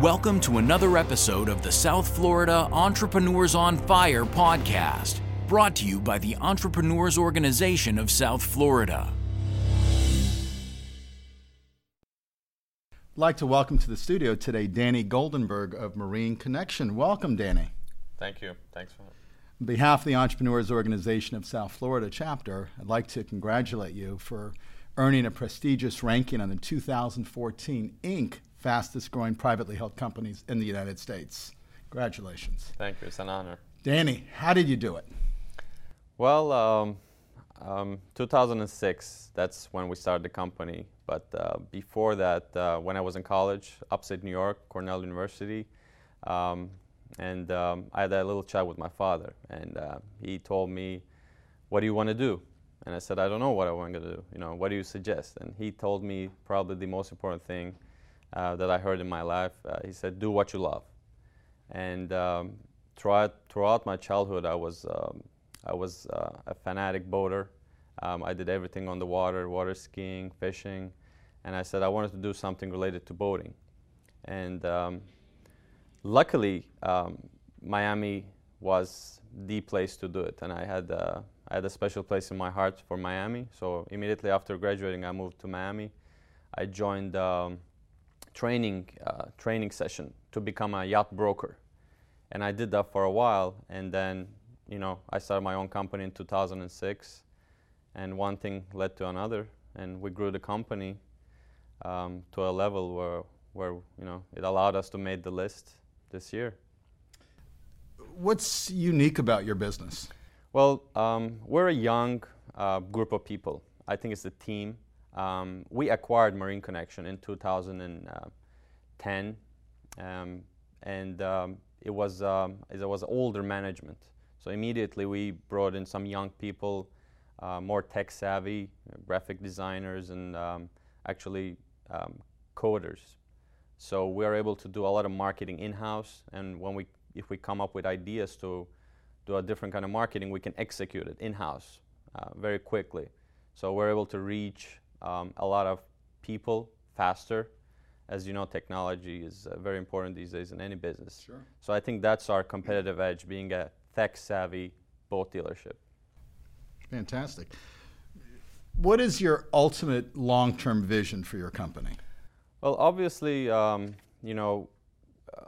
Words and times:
Welcome 0.00 0.40
to 0.40 0.56
another 0.56 0.96
episode 0.96 1.50
of 1.50 1.60
the 1.60 1.70
South 1.70 2.16
Florida 2.16 2.66
Entrepreneurs 2.72 3.54
on 3.54 3.76
Fire 3.76 4.24
podcast, 4.24 5.20
brought 5.46 5.76
to 5.76 5.84
you 5.84 6.00
by 6.00 6.16
the 6.16 6.36
Entrepreneurs 6.36 7.18
Organization 7.18 7.98
of 7.98 8.10
South 8.10 8.42
Florida. 8.42 9.12
I'd 12.90 12.96
like 13.14 13.36
to 13.36 13.46
welcome 13.46 13.76
to 13.76 13.90
the 13.90 13.96
studio 13.98 14.34
today 14.34 14.66
Danny 14.66 15.04
Goldenberg 15.04 15.74
of 15.74 15.96
Marine 15.96 16.34
Connection. 16.34 16.96
Welcome, 16.96 17.36
Danny. 17.36 17.68
Thank 18.18 18.40
you. 18.40 18.54
Thanks 18.72 18.94
for 18.94 19.02
On 19.02 19.66
behalf 19.66 20.00
of 20.00 20.06
the 20.06 20.14
Entrepreneurs 20.14 20.70
Organization 20.70 21.36
of 21.36 21.44
South 21.44 21.72
Florida 21.72 22.08
chapter, 22.08 22.70
I'd 22.80 22.86
like 22.86 23.08
to 23.08 23.22
congratulate 23.22 23.94
you 23.94 24.16
for 24.16 24.54
earning 24.96 25.26
a 25.26 25.30
prestigious 25.30 26.02
ranking 26.02 26.40
on 26.40 26.48
the 26.48 26.56
2014 26.56 27.96
Inc. 28.02 28.38
fastest 28.60 29.10
growing 29.10 29.34
privately 29.34 29.74
held 29.74 29.96
companies 29.96 30.44
in 30.48 30.58
the 30.58 30.66
United 30.66 30.98
States. 30.98 31.52
Congratulations. 31.90 32.72
Thank 32.76 33.00
you. 33.00 33.08
It's 33.08 33.18
an 33.18 33.28
honor. 33.28 33.58
Danny, 33.82 34.24
how 34.34 34.52
did 34.52 34.68
you 34.68 34.76
do 34.76 34.96
it? 34.96 35.06
Well, 36.18 36.52
um, 36.52 36.96
um, 37.62 37.98
2006, 38.14 39.30
that's 39.34 39.68
when 39.72 39.88
we 39.88 39.96
started 39.96 40.22
the 40.22 40.28
company. 40.28 40.86
But 41.06 41.26
uh, 41.34 41.56
before 41.70 42.14
that, 42.16 42.54
uh, 42.54 42.78
when 42.78 42.96
I 42.96 43.00
was 43.00 43.16
in 43.16 43.22
college, 43.22 43.78
upstate 43.90 44.22
New 44.22 44.30
York, 44.30 44.68
Cornell 44.68 45.00
University, 45.00 45.66
um, 46.26 46.70
and 47.18 47.50
um, 47.50 47.86
I 47.92 48.02
had 48.02 48.12
a 48.12 48.22
little 48.22 48.44
chat 48.44 48.64
with 48.66 48.78
my 48.78 48.88
father, 48.88 49.32
and 49.48 49.76
uh, 49.76 49.98
he 50.22 50.38
told 50.38 50.70
me, 50.70 51.02
"What 51.70 51.80
do 51.80 51.86
you 51.86 51.94
want 51.94 52.08
to 52.08 52.14
do?" 52.14 52.40
And 52.86 52.94
I 52.94 53.00
said, 53.00 53.18
"I 53.18 53.28
don't 53.28 53.40
know 53.40 53.50
what 53.50 53.66
I 53.66 53.72
want 53.72 53.94
to 53.94 54.00
do. 54.00 54.22
You 54.32 54.38
know, 54.38 54.54
what 54.54 54.68
do 54.68 54.76
you 54.76 54.84
suggest?" 54.84 55.38
And 55.40 55.52
he 55.58 55.72
told 55.72 56.04
me 56.04 56.28
probably 56.44 56.76
the 56.76 56.86
most 56.86 57.10
important 57.10 57.44
thing 57.44 57.74
uh, 58.32 58.56
that 58.56 58.70
I 58.70 58.78
heard 58.78 59.00
in 59.00 59.08
my 59.08 59.22
life. 59.22 59.52
Uh, 59.64 59.78
he 59.84 59.92
said, 59.92 60.18
"Do 60.18 60.30
what 60.30 60.52
you 60.52 60.60
love." 60.60 60.84
And 61.70 62.12
um, 62.12 62.52
throughout 62.96 63.36
throughout 63.48 63.86
my 63.86 63.96
childhood, 63.96 64.44
I 64.44 64.54
was 64.54 64.84
um, 64.84 65.22
I 65.64 65.74
was 65.74 66.06
uh, 66.06 66.30
a 66.46 66.54
fanatic 66.54 67.10
boater. 67.10 67.50
Um, 68.02 68.22
I 68.22 68.32
did 68.32 68.48
everything 68.48 68.88
on 68.88 68.98
the 68.98 69.06
water, 69.06 69.48
water 69.48 69.74
skiing, 69.74 70.30
fishing, 70.30 70.92
and 71.44 71.54
I 71.54 71.62
said 71.62 71.82
I 71.82 71.88
wanted 71.88 72.12
to 72.12 72.16
do 72.16 72.32
something 72.32 72.70
related 72.70 73.04
to 73.06 73.14
boating. 73.14 73.52
And 74.24 74.64
um, 74.64 75.00
luckily, 76.02 76.66
um, 76.82 77.18
Miami 77.62 78.24
was 78.60 79.20
the 79.46 79.60
place 79.60 79.96
to 79.98 80.08
do 80.08 80.20
it, 80.20 80.38
and 80.42 80.52
I 80.52 80.64
had 80.64 80.90
uh, 80.90 81.20
I 81.48 81.54
had 81.56 81.64
a 81.64 81.70
special 81.70 82.02
place 82.02 82.30
in 82.30 82.36
my 82.36 82.50
heart 82.50 82.82
for 82.86 82.96
Miami. 82.96 83.48
So 83.58 83.86
immediately 83.90 84.30
after 84.30 84.56
graduating, 84.56 85.04
I 85.04 85.12
moved 85.12 85.40
to 85.40 85.48
Miami. 85.48 85.90
I 86.54 86.66
joined 86.66 87.16
um, 87.16 87.58
training 88.34 88.88
uh, 89.06 89.24
training 89.38 89.70
session 89.70 90.12
to 90.32 90.40
become 90.40 90.74
a 90.74 90.84
yacht 90.84 91.14
broker, 91.16 91.56
and 92.32 92.44
I 92.44 92.52
did 92.52 92.70
that 92.72 92.92
for 92.92 93.04
a 93.04 93.10
while, 93.10 93.54
and 93.68 93.92
then 93.92 94.28
you 94.68 94.78
know 94.78 94.98
I 95.10 95.18
started 95.18 95.42
my 95.42 95.54
own 95.54 95.68
company 95.68 96.04
in 96.04 96.10
2006, 96.12 97.22
and 97.94 98.16
one 98.16 98.36
thing 98.36 98.64
led 98.72 98.96
to 98.96 99.08
another, 99.08 99.48
and 99.76 100.00
we 100.00 100.10
grew 100.10 100.30
the 100.30 100.38
company 100.38 100.96
um, 101.84 102.22
to 102.32 102.42
a 102.42 102.50
level 102.50 102.94
where 102.94 103.22
where 103.52 103.72
you 103.98 104.04
know 104.04 104.22
it 104.36 104.44
allowed 104.44 104.76
us 104.76 104.88
to 104.90 104.98
make 104.98 105.22
the 105.22 105.30
list 105.30 105.76
this 106.10 106.32
year. 106.32 106.54
What's 108.14 108.70
unique 108.70 109.18
about 109.18 109.44
your 109.44 109.54
business? 109.54 110.08
Well, 110.52 110.82
um, 110.96 111.38
we're 111.46 111.68
a 111.68 111.74
young 111.74 112.22
uh, 112.54 112.80
group 112.80 113.12
of 113.12 113.24
people. 113.24 113.62
I 113.86 113.96
think 113.96 114.12
it's 114.12 114.24
a 114.24 114.30
team. 114.30 114.76
Um, 115.14 115.64
we 115.70 115.90
acquired 115.90 116.36
Marine 116.36 116.60
Connection 116.60 117.06
in 117.06 117.18
2010, 117.18 119.36
um, 119.98 120.42
and 120.84 121.22
um, 121.22 121.56
it 121.82 121.90
was 121.90 122.22
um, 122.22 122.56
it 122.70 122.88
was 122.88 123.02
older 123.02 123.42
management. 123.42 123.98
So 124.38 124.50
immediately 124.50 125.06
we 125.06 125.32
brought 125.32 125.74
in 125.74 125.84
some 125.84 126.06
young 126.06 126.30
people, 126.30 126.88
uh, 127.40 127.60
more 127.60 127.82
tech 127.82 128.10
savvy, 128.10 128.70
graphic 129.06 129.42
designers, 129.42 130.10
and 130.10 130.36
um, 130.36 130.70
actually 131.06 131.56
coders. 132.54 133.16
So 133.78 134.08
we're 134.08 134.34
able 134.34 134.54
to 134.56 134.68
do 134.68 134.86
a 134.86 134.88
lot 134.88 135.06
of 135.06 135.10
marketing 135.10 135.58
in 135.58 135.72
house, 135.72 136.22
and 136.32 136.60
when 136.60 136.74
we 136.74 136.86
if 137.14 137.30
we 137.30 137.36
come 137.36 137.60
up 137.60 137.74
with 137.74 137.86
ideas 137.86 138.36
to 138.36 138.66
do 139.26 139.36
a 139.36 139.42
different 139.42 139.72
kind 139.72 139.84
of 139.84 139.90
marketing, 139.90 140.30
we 140.30 140.40
can 140.40 140.54
execute 140.56 141.06
it 141.06 141.16
in 141.18 141.32
house 141.32 141.80
uh, 142.14 142.28
very 142.36 142.58
quickly. 142.58 143.08
So 143.54 143.72
we're 143.72 143.90
able 143.90 144.06
to 144.06 144.20
reach 144.20 144.79
um, 145.02 145.32
a 145.36 145.46
lot 145.46 145.66
of 145.66 145.80
people 146.22 146.70
faster. 146.96 147.50
As 148.08 148.26
you 148.26 148.32
know, 148.32 148.44
technology 148.44 149.24
is 149.24 149.46
uh, 149.46 149.58
very 149.58 149.78
important 149.78 150.16
these 150.16 150.32
days 150.32 150.50
in 150.52 150.60
any 150.60 150.74
business. 150.74 151.22
Sure. 151.24 151.36
So 151.60 151.72
I 151.72 151.80
think 151.80 152.02
that's 152.02 152.28
our 152.28 152.42
competitive 152.42 152.98
edge, 152.98 153.28
being 153.28 153.52
a 153.52 153.70
tech 153.94 154.16
savvy 154.16 154.72
boat 155.08 155.32
dealership. 155.32 155.74
Fantastic. 156.90 157.48
What 158.76 159.00
is 159.00 159.20
your 159.20 159.46
ultimate 159.52 160.16
long 160.16 160.56
term 160.56 160.84
vision 160.84 161.22
for 161.22 161.36
your 161.36 161.50
company? 161.50 161.90
Well, 162.60 162.76
obviously, 162.76 163.50
um, 163.50 163.94
you 164.22 164.34
know, 164.34 164.68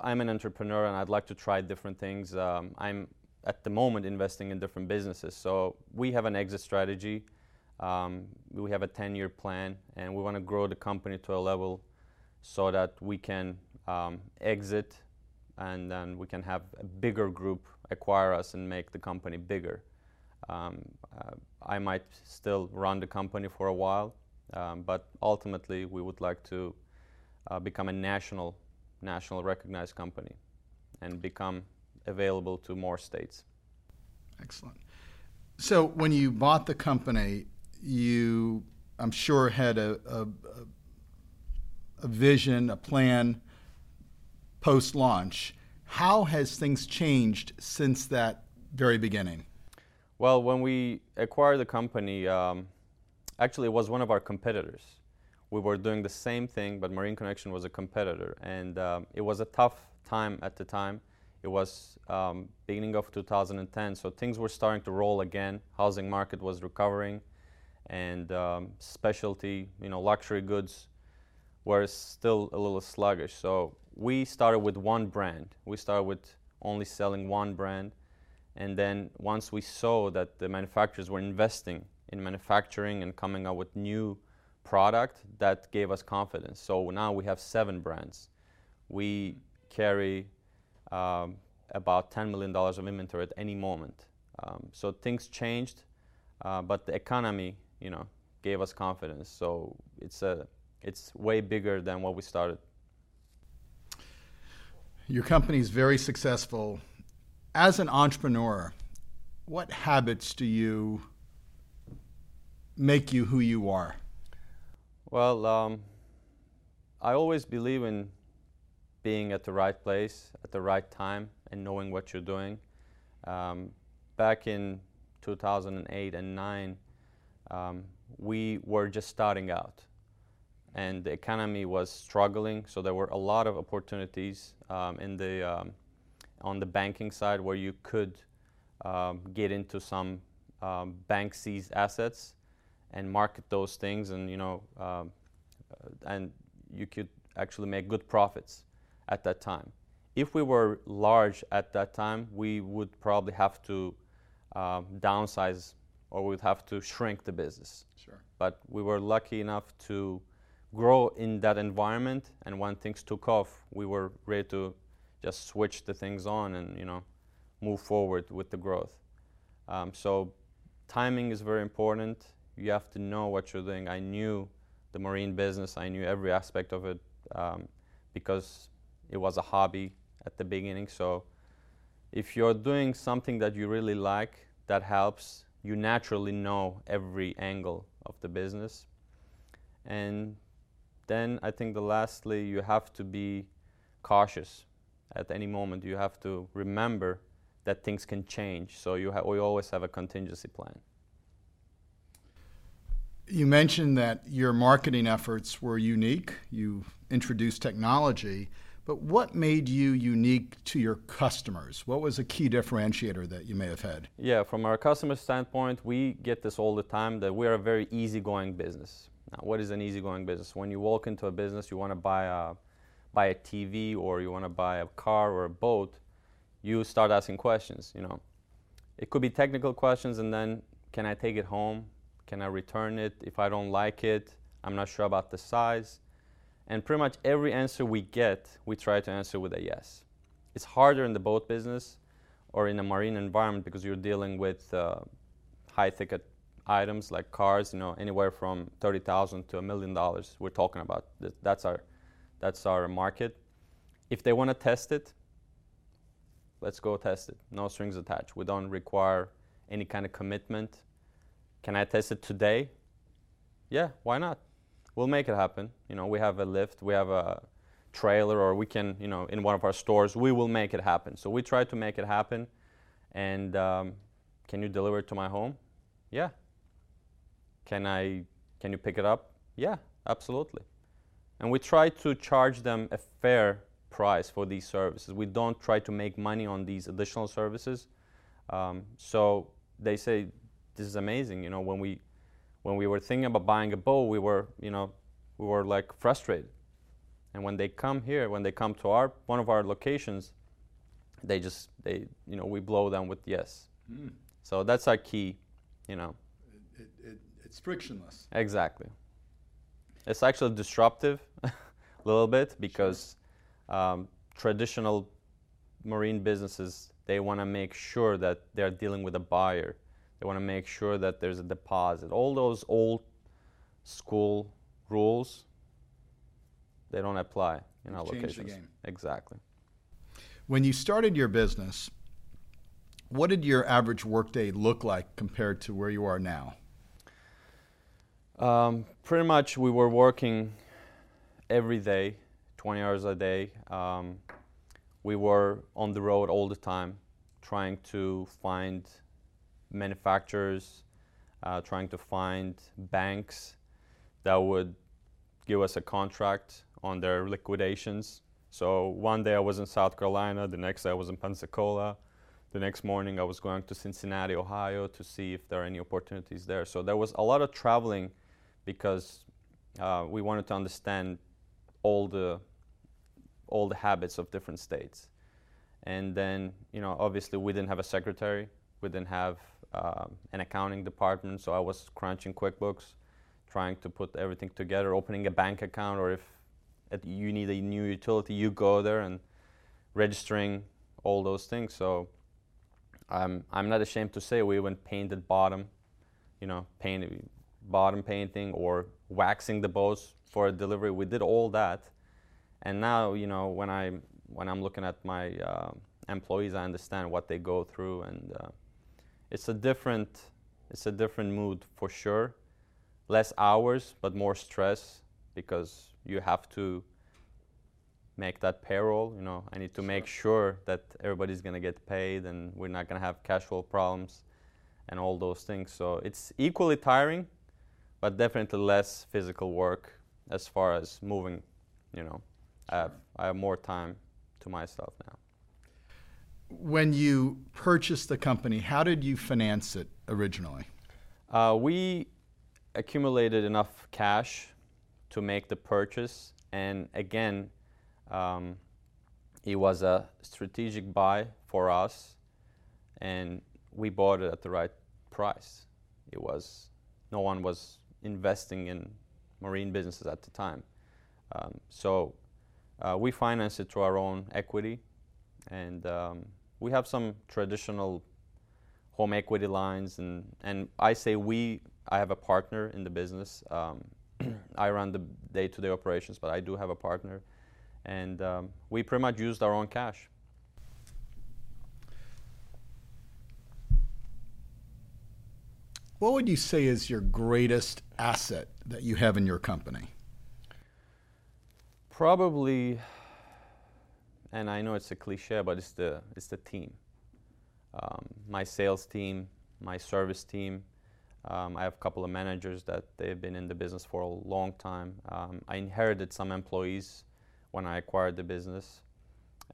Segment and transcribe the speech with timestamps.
[0.01, 2.37] I'm an entrepreneur and I'd like to try different things.
[2.37, 3.09] Um, I'm
[3.45, 5.35] at the moment investing in different businesses.
[5.35, 7.25] So we have an exit strategy.
[7.83, 11.35] Um, we have a 10 year plan and we want to grow the company to
[11.35, 11.83] a level
[12.41, 14.95] so that we can um, exit
[15.59, 19.83] and then we can have a bigger group acquire us and make the company bigger.
[20.49, 20.79] Um,
[21.19, 21.33] uh,
[21.67, 24.15] I might still run the company for a while,
[24.55, 26.75] um, but ultimately we would like to
[27.51, 28.57] uh, become a national
[29.03, 30.33] national recognized company
[31.01, 31.63] and become
[32.07, 33.43] available to more states.
[34.41, 34.77] Excellent.
[35.57, 37.47] So when you bought the company,
[37.83, 38.63] you,
[38.99, 40.27] I'm sure, had a, a,
[42.03, 43.41] a vision, a plan
[44.61, 45.55] post launch.
[45.85, 48.45] How has things changed since that
[48.75, 49.45] very beginning?
[50.19, 52.69] Well, when we acquired the company, um,
[53.39, 54.83] actually, it was one of our competitors
[55.53, 59.21] we were doing the same thing, but Marine Connection was a competitor, and um, it
[59.21, 59.75] was a tough
[60.07, 60.99] time at the time.
[61.43, 65.61] It was um, beginning of 2010, so things were starting to roll again.
[65.77, 67.21] Housing market was recovering,
[67.93, 70.89] and um, specialty, you know, luxury goods
[71.65, 73.35] were still a little sluggish.
[73.35, 75.55] So we started with one brand.
[75.67, 77.93] We started with only selling one brand,
[78.57, 83.57] and then once we saw that the manufacturers were investing in manufacturing and coming up
[83.57, 84.17] with new
[84.65, 86.61] product that gave us confidence.
[86.61, 88.31] So now we have seven brands.
[88.89, 89.37] We
[89.69, 90.29] carry
[90.91, 91.37] um,
[91.75, 94.07] about $10 million of inventory at any moment.
[94.45, 95.83] Um, so things changed,
[96.43, 98.07] uh, but the economy, you know,
[98.43, 99.29] gave us confidence.
[99.29, 100.47] So it's a,
[100.83, 102.59] it's way bigger than what we started.
[105.09, 106.81] Your company is very successful.
[107.55, 108.73] As an entrepreneur,
[109.47, 111.03] what habits do you
[112.77, 113.97] make you who you are?
[115.11, 115.81] Well, um,
[117.01, 118.09] I always believe in
[119.03, 122.59] being at the right place at the right time and knowing what you're doing.
[123.25, 123.71] Um,
[124.17, 124.81] back in
[125.23, 126.77] 2008 and 9,
[127.51, 127.85] um,
[128.19, 129.83] we were just starting out.
[130.75, 132.65] and the economy was struggling.
[132.67, 135.73] So there were a lot of opportunities um, in the um,
[136.43, 138.15] on the banking side where you could
[138.85, 140.21] um, get into some
[140.63, 142.35] um, bank seized assets
[142.93, 145.13] and market those things, and you know, um,
[146.07, 146.31] and
[146.75, 148.65] you could actually make good profits
[149.09, 149.71] at that time.
[150.17, 153.95] If we were large at that time, we would probably have to
[154.55, 155.75] downsize
[156.13, 157.87] or we'd have to shrink the business.
[157.97, 158.21] Sure.
[158.39, 160.21] But we were lucky enough to
[160.75, 164.75] grow in that environment, and when things took off, we were ready to
[165.25, 167.03] just switch the things on and you know
[167.61, 168.93] move forward with the growth.
[169.69, 170.33] Um, so
[170.89, 172.27] timing is very important.
[172.57, 173.89] You have to know what you're doing.
[173.89, 174.49] I knew
[174.93, 175.77] the marine business.
[175.77, 177.01] I knew every aspect of it
[177.35, 177.69] um,
[178.13, 178.69] because
[179.09, 179.93] it was a hobby
[180.27, 180.89] at the beginning.
[180.89, 181.25] So
[182.13, 184.35] if you're doing something that you really like,
[184.67, 185.45] that helps.
[185.63, 188.87] You naturally know every angle of the business.
[189.85, 190.37] And
[191.07, 193.47] then I think the lastly, you have to be
[194.03, 194.65] cautious
[195.15, 195.85] at any moment.
[195.85, 197.21] You have to remember
[197.65, 198.79] that things can change.
[198.79, 200.79] So you ha- we always have a contingency plan.
[203.29, 206.35] You mentioned that your marketing efforts were unique.
[206.51, 208.51] You introduced technology,
[208.85, 211.87] but what made you unique to your customers?
[211.87, 214.09] What was a key differentiator that you may have had?
[214.19, 217.87] Yeah, from our customer standpoint, we get this all the time that we're a very
[217.91, 219.09] easygoing business.
[219.31, 220.57] Now, what is an easygoing business?
[220.57, 222.55] When you walk into a business, you want to buy a
[223.13, 225.99] buy a TV or you want to buy a car or a boat,
[226.63, 228.21] you start asking questions, you know.
[228.99, 230.63] It could be technical questions and then
[230.93, 231.87] can I take it home?
[232.27, 234.35] Can I return it if I don't like it?
[234.65, 236.01] I'm not sure about the size.
[236.73, 240.05] And pretty much every answer we get, we try to answer with a yes.
[240.55, 241.99] It's harder in the boat business
[242.55, 245.01] or in a marine environment because you're dealing with uh,
[245.71, 246.25] high ticket
[246.67, 250.37] items like cars, you know, anywhere from 30,000 to a million dollars.
[250.39, 251.09] We're talking about
[251.43, 251.83] that's our
[252.41, 253.37] that's our market.
[254.09, 255.13] If they want to test it,
[256.63, 257.37] let's go test it.
[257.51, 258.35] No strings attached.
[258.35, 259.29] We don't require
[259.71, 260.79] any kind of commitment.
[261.63, 262.71] Can I test it today?
[263.69, 264.39] Yeah, why not?
[264.95, 265.71] We'll make it happen.
[265.89, 267.43] You know, we have a lift, we have a
[267.93, 270.81] trailer, or we can, you know, in one of our stores, we will make it
[270.81, 271.17] happen.
[271.17, 272.47] So we try to make it happen.
[273.13, 273.93] And um,
[274.49, 275.57] can you deliver it to my home?
[276.11, 276.31] Yeah.
[277.65, 278.25] Can I?
[278.61, 279.33] Can you pick it up?
[279.57, 280.63] Yeah, absolutely
[281.43, 285.13] and we try to charge them a fair price for these services.
[285.13, 287.89] We don't try to make money on these additional services.
[288.51, 290.29] Um, so they say,
[290.77, 292.01] "This is amazing." You know, when we
[292.63, 294.93] when we were thinking about buying a boat, we were you know
[295.39, 296.49] we were like frustrated.
[297.35, 300.33] And when they come here, when they come to our one of our locations,
[301.25, 303.69] they just they you know we blow them with yes.
[303.91, 304.13] Mm.
[304.43, 305.39] So that's our key,
[305.89, 306.15] you know.
[306.79, 308.27] It, it, it's frictionless.
[308.33, 308.89] Exactly.
[310.07, 311.53] It's actually disruptive a
[312.05, 313.17] little bit because
[313.69, 313.77] sure.
[313.77, 315.09] um, traditional
[315.85, 319.77] marine businesses they want to make sure that they're dealing with a buyer.
[320.23, 322.13] They want to make sure that there's a deposit.
[322.13, 323.03] All those old
[323.83, 324.55] school
[324.89, 325.47] rules
[326.93, 328.69] they don't apply in our Change locations.
[328.85, 329.39] Exactly.
[330.47, 331.91] When you started your business,
[333.09, 336.55] what did your average workday look like compared to where you are now?
[338.39, 340.53] Um, pretty much, we were working
[341.51, 342.15] every day,
[342.59, 343.51] 20 hours a day.
[343.73, 344.19] Um,
[345.03, 346.99] we were on the road all the time,
[347.41, 348.89] trying to find
[349.73, 350.85] manufacturers,
[351.43, 353.57] uh, trying to find banks
[354.23, 354.75] that would
[355.47, 358.23] give us a contract on their liquidations.
[358.51, 361.97] So one day I was in South Carolina, the next day I was in Pensacola,
[362.53, 365.81] the next morning I was going to Cincinnati, Ohio to see if there are any
[365.81, 366.65] opportunities there.
[366.65, 368.11] So there was a lot of traveling
[368.65, 369.25] because
[369.81, 371.19] uh, we wanted to understand
[371.83, 372.41] all the
[373.49, 375.09] all the habits of different states.
[375.83, 378.49] And then, you know, obviously we didn't have a secretary,
[378.81, 379.39] we didn't have
[379.75, 382.95] uh, an accounting department, so I was crunching QuickBooks,
[383.51, 386.21] trying to put everything together, opening a bank account, or if
[387.05, 389.21] you need a new utility, you go there and
[389.95, 390.65] registering
[391.05, 391.75] all those things.
[391.75, 392.09] So
[393.09, 395.67] um, I'm not ashamed to say we even painted bottom,
[396.41, 397.29] you know, painted
[397.71, 400.91] bottom painting or waxing the boats for a delivery.
[400.91, 401.83] We did all that,
[402.63, 403.93] and now you know when I
[404.27, 405.73] when I'm looking at my uh,
[406.09, 408.49] employees, I understand what they go through, and uh,
[409.33, 410.29] it's a different
[410.71, 412.35] it's a different mood for sure.
[413.09, 415.03] Less hours, but more stress
[415.35, 416.83] because you have to
[418.17, 419.13] make that payroll.
[419.17, 422.89] You know, I need to make sure that everybody's gonna get paid, and we're not
[422.89, 424.23] gonna have cash flow problems,
[424.89, 425.71] and all those things.
[425.73, 427.27] So it's equally tiring,
[428.01, 429.93] but definitely less physical work
[430.31, 431.43] as far as moving,
[431.95, 432.21] you know,
[432.69, 433.97] I, have, I have more time
[434.41, 435.22] to myself now.
[436.61, 440.65] When you purchased the company, how did you finance it originally?
[441.31, 442.09] Uh, we
[442.75, 444.49] accumulated enough cash
[445.11, 447.49] to make the purchase, and again,
[448.11, 448.57] um,
[449.45, 452.17] it was a strategic buy for us,
[453.01, 453.41] and
[453.73, 454.71] we bought it at the right
[455.11, 455.67] price.
[456.13, 456.69] It was
[457.11, 458.91] no one was investing in
[459.41, 460.63] marine businesses at the time,
[461.35, 462.15] um, so
[462.81, 464.81] uh, we financed it through our own equity,
[465.51, 466.27] and um,
[466.63, 468.05] we have some traditional
[468.93, 471.61] home equity lines, and and I say we.
[471.89, 473.43] I have a partner in the business.
[473.51, 473.85] Um,
[474.57, 475.01] I run the
[475.33, 477.23] day-to-day operations, but I do have a partner,
[477.85, 480.09] and um, we pretty much used our own cash.
[485.99, 489.89] What would you say is your greatest asset that you have in your company?
[491.91, 492.79] Probably,
[494.33, 496.73] and I know it's a cliche, but it's the it's the team.
[497.75, 499.29] Um, my sales team,
[499.61, 500.63] my service team,
[501.27, 504.07] um, I have a couple of managers that they've been in the business for a
[504.07, 504.95] long time.
[505.09, 507.05] Um, I inherited some employees
[507.53, 508.81] when I acquired the business,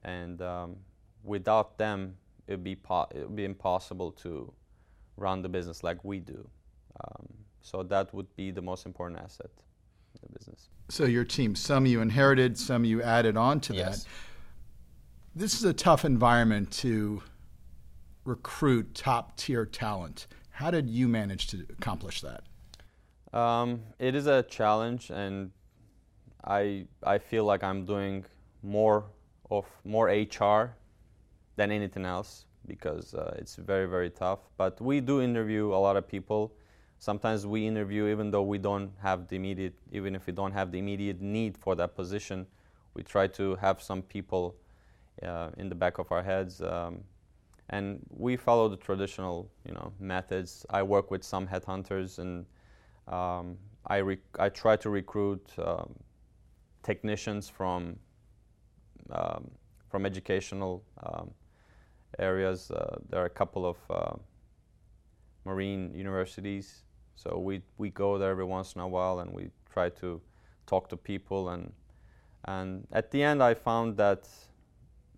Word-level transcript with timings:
and 0.03 0.41
um, 0.41 0.75
without 1.23 1.77
them, 1.77 2.15
it'd 2.47 2.63
be 2.63 2.75
po- 2.75 3.07
it'd 3.11 3.35
be 3.35 3.45
impossible 3.45 4.11
to 4.23 4.51
run 5.17 5.41
the 5.41 5.49
business 5.49 5.83
like 5.83 6.03
we 6.03 6.19
do. 6.19 6.47
Um, 7.03 7.27
so 7.61 7.83
that 7.83 8.13
would 8.13 8.33
be 8.35 8.51
the 8.51 8.61
most 8.61 8.85
important 8.85 9.19
asset 9.21 9.51
in 10.15 10.19
the 10.23 10.39
business. 10.39 10.69
So 10.89 11.05
your 11.05 11.25
team, 11.25 11.55
some 11.55 11.85
you 11.85 12.01
inherited, 12.01 12.57
some 12.57 12.83
you 12.85 13.01
added 13.03 13.37
on 13.37 13.59
to 13.61 13.73
Yes. 13.73 14.03
that. 14.03 14.09
This 15.35 15.53
is 15.53 15.63
a 15.63 15.73
tough 15.73 16.05
environment 16.05 16.71
to 16.79 17.21
recruit 18.25 18.95
top 18.95 19.37
tier 19.37 19.63
talent. 19.63 20.25
How 20.49 20.71
did 20.71 20.89
you 20.89 21.07
manage 21.07 21.47
to 21.47 21.67
accomplish 21.69 22.21
that? 22.21 22.43
Um, 23.37 23.81
it 23.99 24.15
is 24.15 24.25
a 24.25 24.41
challenge, 24.41 25.11
and 25.11 25.51
I 26.43 26.87
I 27.03 27.19
feel 27.19 27.45
like 27.45 27.63
I'm 27.63 27.85
doing 27.85 28.25
more 28.63 29.05
of 29.51 29.65
more 29.85 30.07
HR 30.07 30.75
than 31.57 31.71
anything 31.71 32.05
else 32.05 32.45
because 32.65 33.13
uh, 33.13 33.35
it's 33.37 33.55
very 33.55 33.85
very 33.85 34.09
tough. 34.09 34.39
But 34.57 34.81
we 34.81 34.99
do 34.99 35.21
interview 35.21 35.67
a 35.67 35.77
lot 35.77 35.95
of 35.95 36.07
people. 36.07 36.53
Sometimes 36.97 37.45
we 37.45 37.67
interview 37.67 38.07
even 38.07 38.31
though 38.31 38.41
we 38.41 38.57
don't 38.57 38.91
have 38.99 39.27
the 39.27 39.35
immediate, 39.35 39.75
even 39.91 40.15
if 40.15 40.25
we 40.25 40.33
don't 40.33 40.53
have 40.53 40.71
the 40.71 40.79
immediate 40.79 41.21
need 41.21 41.55
for 41.55 41.75
that 41.75 41.95
position, 41.95 42.47
we 42.95 43.03
try 43.03 43.27
to 43.27 43.55
have 43.57 43.79
some 43.79 44.01
people 44.01 44.55
uh, 45.23 45.49
in 45.57 45.69
the 45.69 45.75
back 45.75 45.97
of 45.97 46.11
our 46.11 46.23
heads. 46.23 46.61
Um, 46.61 47.03
and 47.69 47.99
we 48.09 48.35
follow 48.35 48.67
the 48.67 48.77
traditional, 48.77 49.49
you 49.65 49.73
know, 49.73 49.93
methods. 49.99 50.65
I 50.69 50.81
work 50.83 51.11
with 51.11 51.23
some 51.23 51.47
headhunters, 51.47 52.17
and 52.17 52.45
um, 53.07 53.57
I 53.85 53.99
rec- 53.99 54.39
I 54.39 54.49
try 54.49 54.75
to 54.77 54.89
recruit 54.89 55.45
um, 55.59 55.93
technicians 56.83 57.47
from 57.47 57.97
um, 59.11 59.51
from 59.89 60.05
educational 60.05 60.83
um, 61.03 61.31
areas. 62.17 62.71
Uh, 62.71 62.97
there 63.09 63.21
are 63.21 63.25
a 63.25 63.29
couple 63.29 63.65
of 63.65 63.77
uh, 63.89 64.15
marine 65.45 65.93
universities, 65.93 66.83
so 67.15 67.37
we 67.37 67.61
we 67.77 67.89
go 67.91 68.17
there 68.17 68.31
every 68.31 68.45
once 68.45 68.73
in 68.73 68.81
a 68.81 68.87
while, 68.87 69.19
and 69.19 69.31
we 69.31 69.51
try 69.71 69.89
to 69.89 70.19
talk 70.65 70.89
to 70.89 70.97
people. 70.97 71.49
and 71.49 71.71
And 72.45 72.87
at 72.91 73.11
the 73.11 73.21
end, 73.21 73.43
I 73.43 73.53
found 73.53 73.97
that 73.97 74.27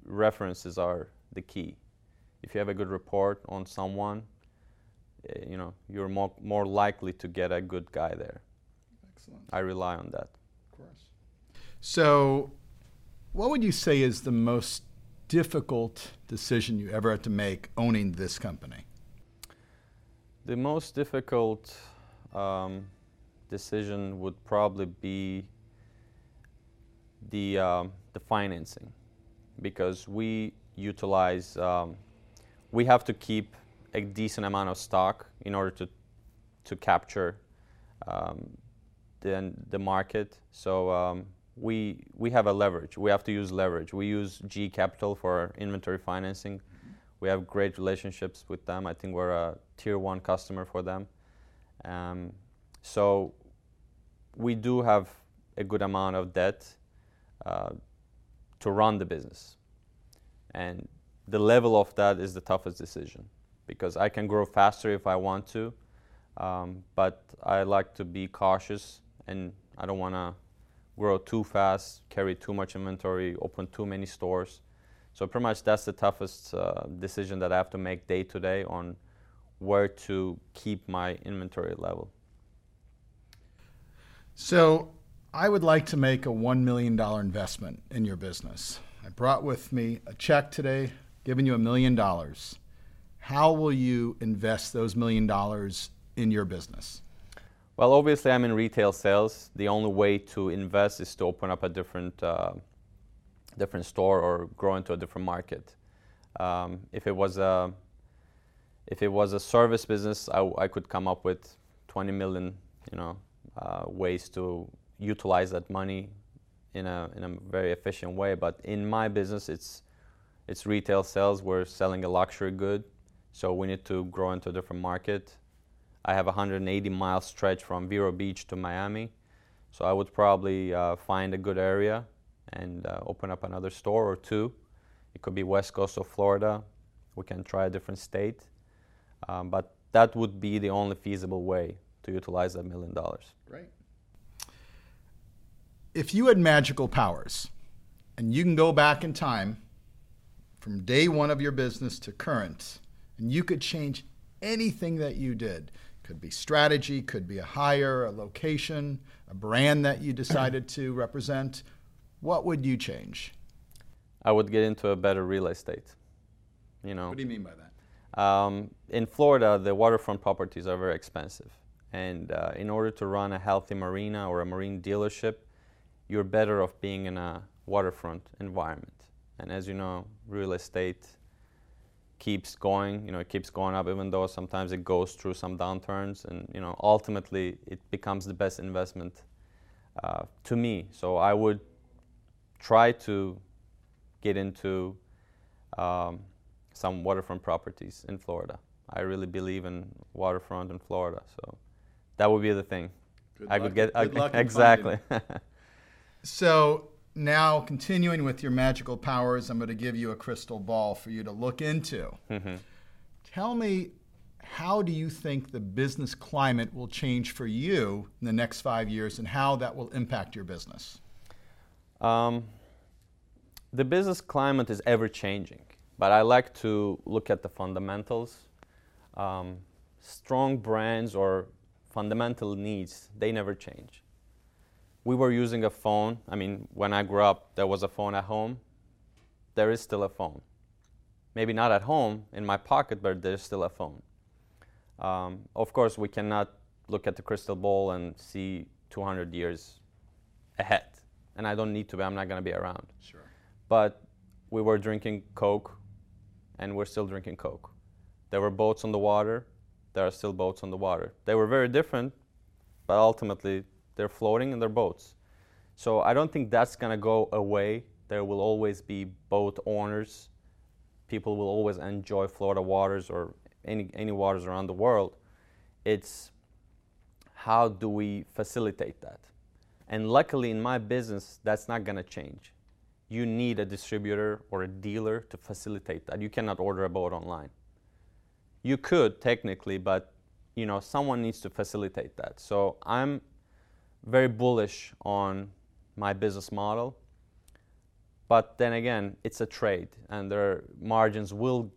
references 0.06 0.78
are 0.78 1.10
the 1.34 1.42
key 1.42 1.76
if 2.44 2.54
you 2.54 2.60
have 2.60 2.70
a 2.70 2.74
good 2.74 2.90
report 2.90 3.42
on 3.50 3.66
someone, 3.66 4.24
eh, 5.30 5.46
you 5.50 5.58
know, 5.58 5.74
you're 5.90 6.10
more, 6.10 6.32
more 6.42 6.66
likely 6.66 7.14
to 7.14 7.28
get 7.28 7.52
a 7.52 7.62
good 7.62 7.92
guy 7.92 8.14
there. 8.16 8.42
Excellent. 9.16 9.44
I 9.52 9.60
rely 9.60 9.96
on 9.96 10.10
that. 10.12 10.30
Of 10.72 10.78
course. 10.78 11.10
So, 11.82 12.52
what 13.34 13.50
would 13.50 13.64
you 13.64 13.72
say 13.72 14.02
is 14.02 14.22
the 14.22 14.32
most 14.32 14.84
difficult 15.28 16.12
decision 16.28 16.80
you 16.80 16.90
ever 16.90 17.12
had 17.12 17.24
to 17.24 17.30
make 17.30 17.70
owning 17.78 18.12
this 18.14 18.38
company? 18.38 18.86
The 20.46 20.58
most 20.58 20.96
difficult 20.96 21.78
um, 22.34 22.86
decision 23.50 24.20
would 24.20 24.44
probably 24.44 24.86
be 24.86 25.46
the 27.30 27.60
um, 27.60 27.92
the 28.14 28.20
financing, 28.20 28.92
because 29.62 30.08
we 30.08 30.54
utilize 30.76 31.58
um, 31.58 31.96
we 32.72 32.86
have 32.86 33.04
to 33.06 33.14
keep 33.14 33.56
a 33.94 34.02
decent 34.02 34.46
amount 34.46 34.70
of 34.70 34.78
stock 34.78 35.28
in 35.42 35.54
order 35.56 35.72
to 35.72 35.90
to 36.64 36.76
capture 36.76 37.38
um, 38.08 38.50
the 39.22 39.54
the 39.70 39.80
market. 39.80 40.38
So 40.52 40.92
um, 40.92 41.26
we 41.56 42.04
we 42.16 42.30
have 42.32 42.48
a 42.48 42.54
leverage. 42.54 42.98
We 42.98 43.10
have 43.12 43.24
to 43.26 43.32
use 43.32 43.52
leverage. 43.52 43.94
We 43.94 44.08
use 44.08 44.42
GE 44.48 44.74
Capital 44.74 45.16
for 45.16 45.54
inventory 45.58 45.98
financing. 45.98 46.62
We 47.20 47.30
have 47.30 47.46
great 47.46 47.78
relationships 47.78 48.46
with 48.48 48.66
them. 48.66 48.88
I 48.88 48.94
think 48.94 49.14
we're 49.14 49.32
a 49.32 49.58
tier 49.78 50.00
one 50.00 50.20
customer 50.22 50.66
for 50.66 50.82
them. 50.82 51.08
Um, 51.86 52.34
so 52.82 53.34
we 54.36 54.56
do 54.56 54.82
have 54.82 55.10
a 55.58 55.64
good 55.64 55.82
amount 55.82 56.16
of 56.16 56.34
debt 56.34 56.68
uh, 57.46 57.70
to 58.62 58.72
run 58.72 58.98
the 58.98 59.06
business, 59.06 59.58
and 60.56 60.88
the 61.28 61.40
level 61.40 61.80
of 61.80 61.94
that 61.96 62.20
is 62.20 62.34
the 62.34 62.42
toughest 62.42 62.78
decision 62.78 63.26
because 63.68 63.96
I 63.96 64.10
can 64.10 64.28
grow 64.28 64.46
faster 64.46 64.92
if 64.92 65.08
I 65.08 65.16
want 65.16 65.48
to, 65.48 65.74
um, 66.38 66.84
but 66.96 67.24
I 67.44 67.64
like 67.64 67.94
to 67.96 68.06
be 68.06 68.28
cautious 68.28 69.02
and 69.28 69.54
I 69.78 69.86
don't 69.86 70.00
want 70.00 70.16
to 70.16 70.34
grow 70.98 71.18
too 71.18 71.44
fast, 71.44 72.02
carry 72.10 72.36
too 72.36 72.54
much 72.54 72.76
inventory, 72.76 73.36
open 73.42 73.68
too 73.68 73.86
many 73.86 74.06
stores. 74.06 74.62
So 75.14 75.28
pretty 75.28 75.44
much 75.44 75.64
that's 75.64 75.86
the 75.86 75.94
toughest 75.94 76.54
uh, 76.54 76.84
decision 77.00 77.40
that 77.40 77.52
I 77.52 77.58
have 77.58 77.70
to 77.72 77.78
make 77.78 78.08
day 78.08 78.24
to 78.24 78.40
day 78.40 78.64
on 78.66 78.96
where 79.60 79.88
to 79.88 80.40
keep 80.54 80.88
my 80.90 81.16
inventory 81.26 81.76
level. 81.78 82.12
So, 84.34 84.92
I 85.34 85.48
would 85.48 85.64
like 85.64 85.86
to 85.88 85.98
make 85.98 86.26
a 86.26 86.30
$1 86.30 86.60
million 86.60 87.00
investment 87.00 87.82
in 87.90 88.04
your 88.04 88.18
business. 88.18 88.82
I 89.06 89.08
brought 89.08 89.44
with 89.44 89.72
me 89.72 90.02
a 90.06 90.14
check 90.16 90.52
today 90.52 90.92
giving 91.24 91.46
you 91.46 91.54
a 91.54 91.58
million 91.58 91.96
dollars. 91.96 92.60
How 93.20 93.54
will 93.54 93.72
you 93.72 94.18
invest 94.20 94.74
those 94.74 94.94
million 94.94 95.28
dollars 95.28 95.90
in 96.18 96.32
your 96.32 96.44
business? 96.44 97.02
Well, 97.78 97.94
obviously, 97.94 98.30
I'm 98.30 98.44
in 98.44 98.52
retail 98.52 98.92
sales. 98.92 99.52
The 99.56 99.70
only 99.70 99.90
way 99.90 100.18
to 100.18 100.50
invest 100.50 101.00
is 101.00 101.16
to 101.16 101.24
open 101.24 101.50
up 101.50 101.64
a 101.64 101.70
different, 101.70 102.22
uh, 102.22 102.52
different 103.58 103.86
store 103.86 104.20
or 104.20 104.50
grow 104.58 104.76
into 104.76 104.92
a 104.92 104.98
different 104.98 105.26
market. 105.26 105.76
Um, 106.42 106.82
if 106.92 107.08
it 107.08 107.16
was 107.16 107.38
a, 107.38 107.72
if 108.88 109.02
it 109.02 109.08
was 109.08 109.32
a 109.32 109.40
service 109.40 109.86
business, 109.86 110.28
I, 110.28 110.52
I 110.58 110.68
could 110.68 110.90
come 110.90 111.08
up 111.08 111.24
with 111.24 111.56
20 111.88 112.12
million, 112.12 112.54
you 112.92 112.98
know, 112.98 113.16
uh, 113.56 113.84
ways 113.88 114.28
to 114.30 114.70
utilize 115.02 115.50
that 115.52 115.70
money 115.70 116.10
in 116.74 116.86
a 116.86 117.10
in 117.16 117.24
a 117.24 117.30
very 117.50 117.72
efficient 117.72 118.16
way. 118.16 118.36
But 118.36 118.60
in 118.64 118.90
my 118.90 119.08
business, 119.08 119.50
it's 119.50 119.84
it's 120.48 120.66
retail 120.66 121.04
sales. 121.04 121.42
We're 121.42 121.66
selling 121.66 122.06
a 122.06 122.10
luxury 122.10 122.52
good, 122.52 122.84
so 123.32 123.54
we 123.54 123.68
need 123.68 123.84
to 123.86 124.06
grow 124.06 124.32
into 124.32 124.50
a 124.50 124.54
different 124.54 124.82
market. 124.82 125.36
I 126.06 126.14
have 126.14 126.28
a 126.28 126.32
180 126.32 126.90
mile 126.90 127.22
stretch 127.22 127.64
from 127.64 127.88
Vero 127.88 128.12
Beach 128.12 128.48
to 128.48 128.56
Miami, 128.56 129.12
so 129.72 129.86
I 129.86 129.94
would 129.94 130.14
probably 130.14 130.74
uh, 130.74 130.96
find 130.96 131.34
a 131.34 131.38
good 131.38 131.58
area 131.58 132.06
and 132.54 132.86
uh, 132.86 133.00
open 133.06 133.32
up 133.32 133.44
another 133.44 133.70
store 133.70 134.10
or 134.10 134.16
two. 134.16 134.52
It 135.14 135.22
could 135.22 135.36
be 135.36 135.44
west 135.44 135.74
coast 135.74 135.98
of 135.98 136.08
Florida. 136.08 136.64
We 137.16 137.24
can 137.26 137.44
try 137.44 137.66
a 137.66 137.70
different 137.70 138.00
state, 138.00 138.42
um, 139.28 139.50
but 139.50 139.76
that 139.92 140.16
would 140.16 140.40
be 140.40 140.58
the 140.58 140.70
only 140.70 140.96
feasible 140.96 141.44
way 141.44 141.76
to 142.04 142.12
utilize 142.12 142.54
that 142.54 142.64
million 142.64 142.94
dollars. 142.94 143.34
Great. 143.48 143.68
If 145.94 146.14
you 146.14 146.28
had 146.28 146.38
magical 146.38 146.88
powers 146.88 147.50
and 148.18 148.34
you 148.34 148.44
can 148.44 148.56
go 148.56 148.72
back 148.72 149.04
in 149.04 149.14
time 149.14 149.62
from 150.60 150.84
day 150.84 151.08
one 151.08 151.32
of 151.32 151.42
your 151.42 151.52
business 151.52 152.00
to 152.00 152.12
current, 152.12 152.80
and 153.18 153.32
you 153.32 153.44
could 153.44 153.62
change 153.62 154.06
anything 154.42 154.96
that 154.98 155.16
you 155.16 155.34
did, 155.34 155.72
could 156.04 156.22
be 156.22 156.30
strategy, 156.30 157.02
could 157.02 157.28
be 157.28 157.40
a 157.40 157.44
hire, 157.44 158.06
a 158.06 158.12
location, 158.12 159.00
a 159.30 159.34
brand 159.34 159.84
that 159.86 160.02
you 160.02 160.14
decided 160.14 160.68
to 160.68 160.94
represent, 160.94 161.64
what 162.20 162.46
would 162.46 162.66
you 162.66 162.78
change? 162.78 163.34
I 164.24 164.32
would 164.32 164.52
get 164.52 164.64
into 164.64 164.90
a 164.90 164.96
better 164.96 165.26
real 165.26 165.48
estate. 165.48 165.96
You 166.84 166.96
know. 166.96 167.10
What 167.10 167.18
do 167.18 167.24
you 167.24 167.30
mean 167.30 167.44
by 167.44 167.52
that? 167.52 168.22
Um, 168.22 168.72
in 168.90 169.06
Florida, 169.06 169.58
the 169.58 169.74
waterfront 169.74 170.22
properties 170.22 170.68
are 170.68 170.78
very 170.78 170.96
expensive, 170.96 171.52
and 171.94 172.32
uh, 172.32 172.52
in 172.56 172.70
order 172.70 172.92
to 172.92 173.08
run 173.08 173.32
a 173.32 173.40
healthy 173.40 173.74
marina 173.74 174.30
or 174.30 174.42
a 174.42 174.46
marine 174.46 174.82
dealership, 174.82 175.36
you're 176.12 176.26
better 176.26 176.62
off 176.62 176.74
being 176.82 177.06
in 177.06 177.18
a 177.18 177.42
waterfront 177.68 178.22
environment. 178.42 179.00
And 179.40 179.50
as 179.50 179.66
you 179.66 179.74
know, 179.74 180.06
real 180.28 180.52
estate 180.52 181.08
keeps 182.20 182.54
going. 182.56 183.06
You 183.06 183.14
know, 183.14 183.20
it 183.20 183.30
keeps 183.30 183.50
going 183.50 183.76
up, 183.76 183.88
even 183.88 184.12
though 184.12 184.28
sometimes 184.28 184.74
it 184.74 184.84
goes 184.84 185.14
through 185.14 185.36
some 185.36 185.58
downturns. 185.58 186.26
And 186.26 186.50
you 186.54 186.60
know, 186.60 186.76
ultimately, 186.84 187.58
it 187.66 187.80
becomes 187.92 188.26
the 188.26 188.34
best 188.34 188.60
investment 188.60 189.22
uh, 190.04 190.24
to 190.44 190.56
me. 190.58 190.88
So 190.92 191.16
I 191.16 191.34
would 191.34 191.62
try 192.60 192.92
to 193.08 193.38
get 194.22 194.36
into 194.36 194.98
um, 195.78 196.20
some 196.74 197.06
waterfront 197.06 197.42
properties 197.42 198.06
in 198.10 198.18
Florida. 198.18 198.60
I 198.90 199.00
really 199.00 199.28
believe 199.28 199.64
in 199.64 199.86
waterfront 200.14 200.72
in 200.72 200.78
Florida, 200.78 201.22
so 201.38 201.58
that 202.18 202.30
would 202.30 202.42
be 202.42 202.52
the 202.52 202.64
thing. 202.64 202.90
Good 203.40 203.48
I 203.50 203.58
luck- 203.58 203.64
could 203.64 203.76
get 203.76 203.90
in 203.96 204.40
exactly. 204.40 205.00
So 206.24 206.90
now, 207.16 207.60
continuing 207.60 208.24
with 208.24 208.42
your 208.42 208.52
magical 208.52 208.96
powers, 208.96 209.50
I'm 209.50 209.58
going 209.58 209.70
to 209.70 209.76
give 209.76 209.96
you 209.96 210.12
a 210.12 210.16
crystal 210.16 210.60
ball 210.60 210.96
for 210.96 211.10
you 211.10 211.24
to 211.24 211.32
look 211.32 211.62
into. 211.62 212.16
Mhm. 212.30 212.60
Tell 213.24 213.56
me, 213.56 213.92
how 214.44 214.82
do 214.82 214.92
you 214.92 215.10
think 215.10 215.52
the 215.52 215.60
business 215.60 216.14
climate 216.16 216.74
will 216.74 216.88
change 216.88 217.32
for 217.32 217.48
you 217.48 218.10
in 218.20 218.26
the 218.26 218.34
next 218.34 218.62
five 218.62 218.90
years 218.90 219.20
and 219.20 219.28
how 219.28 219.56
that 219.58 219.76
will 219.76 219.90
impact 219.90 220.36
your 220.36 220.44
business? 220.44 221.00
Um, 222.02 222.44
the 223.72 223.86
business 223.86 224.22
climate 224.22 224.70
is 224.70 224.82
ever 224.86 225.08
changing, 225.08 225.62
but 225.98 226.12
I 226.12 226.22
like 226.22 226.54
to 226.56 227.00
look 227.06 227.30
at 227.30 227.42
the 227.42 227.50
fundamentals. 227.50 228.50
Um, 229.16 229.60
strong 230.02 230.58
brands 230.58 231.16
or 231.16 231.48
fundamental 231.90 232.56
needs, 232.56 233.10
they 233.18 233.32
never 233.32 233.54
change. 233.56 234.04
We 235.04 235.16
were 235.16 235.32
using 235.32 235.64
a 235.64 235.70
phone. 235.70 236.20
I 236.30 236.36
mean, 236.36 236.68
when 236.74 236.94
I 236.94 237.04
grew 237.04 237.24
up, 237.24 237.56
there 237.56 237.68
was 237.68 237.84
a 237.84 237.88
phone 237.88 238.14
at 238.16 238.26
home. 238.26 238.60
There 239.56 239.72
is 239.72 239.82
still 239.82 240.04
a 240.04 240.10
phone. 240.10 240.42
Maybe 241.34 241.54
not 241.54 241.72
at 241.72 241.84
home 241.84 242.26
in 242.34 242.46
my 242.46 242.58
pocket, 242.58 243.02
but 243.02 243.22
there's 243.22 243.42
still 243.42 243.64
a 243.64 243.70
phone. 243.70 244.02
Um, 245.00 245.40
of 245.56 245.74
course, 245.74 245.98
we 245.98 246.08
cannot 246.08 246.52
look 246.88 247.08
at 247.08 247.16
the 247.16 247.22
crystal 247.22 247.56
ball 247.56 247.92
and 247.92 248.18
see 248.18 248.66
200 248.90 249.34
years 249.34 249.80
ahead. 250.60 250.86
And 251.36 251.48
I 251.48 251.56
don't 251.56 251.74
need 251.74 251.90
to 251.90 251.98
be, 251.98 252.04
I'm 252.04 252.14
not 252.14 252.28
going 252.28 252.38
to 252.38 252.44
be 252.44 252.54
around. 252.54 252.86
Sure. 253.00 253.24
But 253.70 254.04
we 254.50 254.62
were 254.62 254.78
drinking 254.78 255.24
Coke, 255.34 255.78
and 256.60 256.76
we're 256.76 256.86
still 256.86 257.08
drinking 257.08 257.38
Coke. 257.38 257.72
There 258.30 258.42
were 258.42 258.52
boats 258.52 258.84
on 258.84 258.92
the 258.92 259.00
water, 259.00 259.48
there 259.94 260.06
are 260.06 260.12
still 260.12 260.34
boats 260.34 260.64
on 260.64 260.70
the 260.70 260.78
water. 260.78 261.14
They 261.26 261.36
were 261.36 261.48
very 261.48 261.68
different, 261.68 262.14
but 262.88 262.98
ultimately 262.98 263.64
they're 264.02 264.10
floating 264.10 264.52
in 264.52 264.58
they're 264.58 264.68
boats. 264.68 265.14
So 265.76 266.02
I 266.02 266.16
don't 266.16 266.32
think 266.34 266.50
that's 266.50 266.76
going 266.76 266.90
to 266.90 266.98
go 266.98 267.30
away. 267.34 267.84
There 268.08 268.24
will 268.24 268.42
always 268.42 268.82
be 268.82 269.06
boat 269.30 269.60
owners. 269.68 270.30
People 271.08 271.38
will 271.38 271.48
always 271.48 271.78
enjoy 271.78 272.26
Florida 272.26 272.64
waters 272.64 273.12
or 273.12 273.36
any, 273.64 273.92
any 273.94 274.12
waters 274.12 274.48
around 274.48 274.66
the 274.66 274.74
world. 274.74 275.18
It's 275.86 276.32
how 277.36 277.70
do 277.70 277.90
we 277.90 278.26
facilitate 278.34 279.00
that? 279.02 279.20
And 279.88 280.10
luckily, 280.10 280.50
in 280.50 280.60
my 280.60 280.80
business, 280.80 281.40
that's 281.44 281.68
not 281.68 281.84
going 281.84 281.98
to 281.98 282.04
change. 282.04 282.54
You 283.08 283.28
need 283.28 283.60
a 283.60 283.66
distributor 283.66 284.42
or 284.50 284.64
a 284.64 284.68
dealer 284.68 285.28
to 285.30 285.38
facilitate 285.38 286.08
that. 286.08 286.20
You 286.20 286.30
cannot 286.30 286.60
order 286.60 286.86
a 286.86 286.90
boat 286.90 287.14
online. 287.14 287.50
You 288.64 288.78
could 288.78 289.22
technically, 289.22 289.78
but 289.78 290.12
you 290.56 290.66
know 290.66 290.80
someone 290.80 291.22
needs 291.22 291.40
to 291.42 291.52
facilitate 291.52 292.18
that. 292.18 292.40
So 292.40 292.78
I'm 292.84 293.22
very 294.06 294.28
bullish 294.28 294.94
on 295.06 295.50
my 295.96 296.14
business 296.14 296.52
model. 296.52 296.98
But 298.28 298.58
then 298.58 298.74
again, 298.74 299.18
it's 299.24 299.42
a 299.42 299.46
trade, 299.46 299.90
and 300.10 300.32
their 300.32 300.64
margins 300.82 301.34
will 301.34 301.72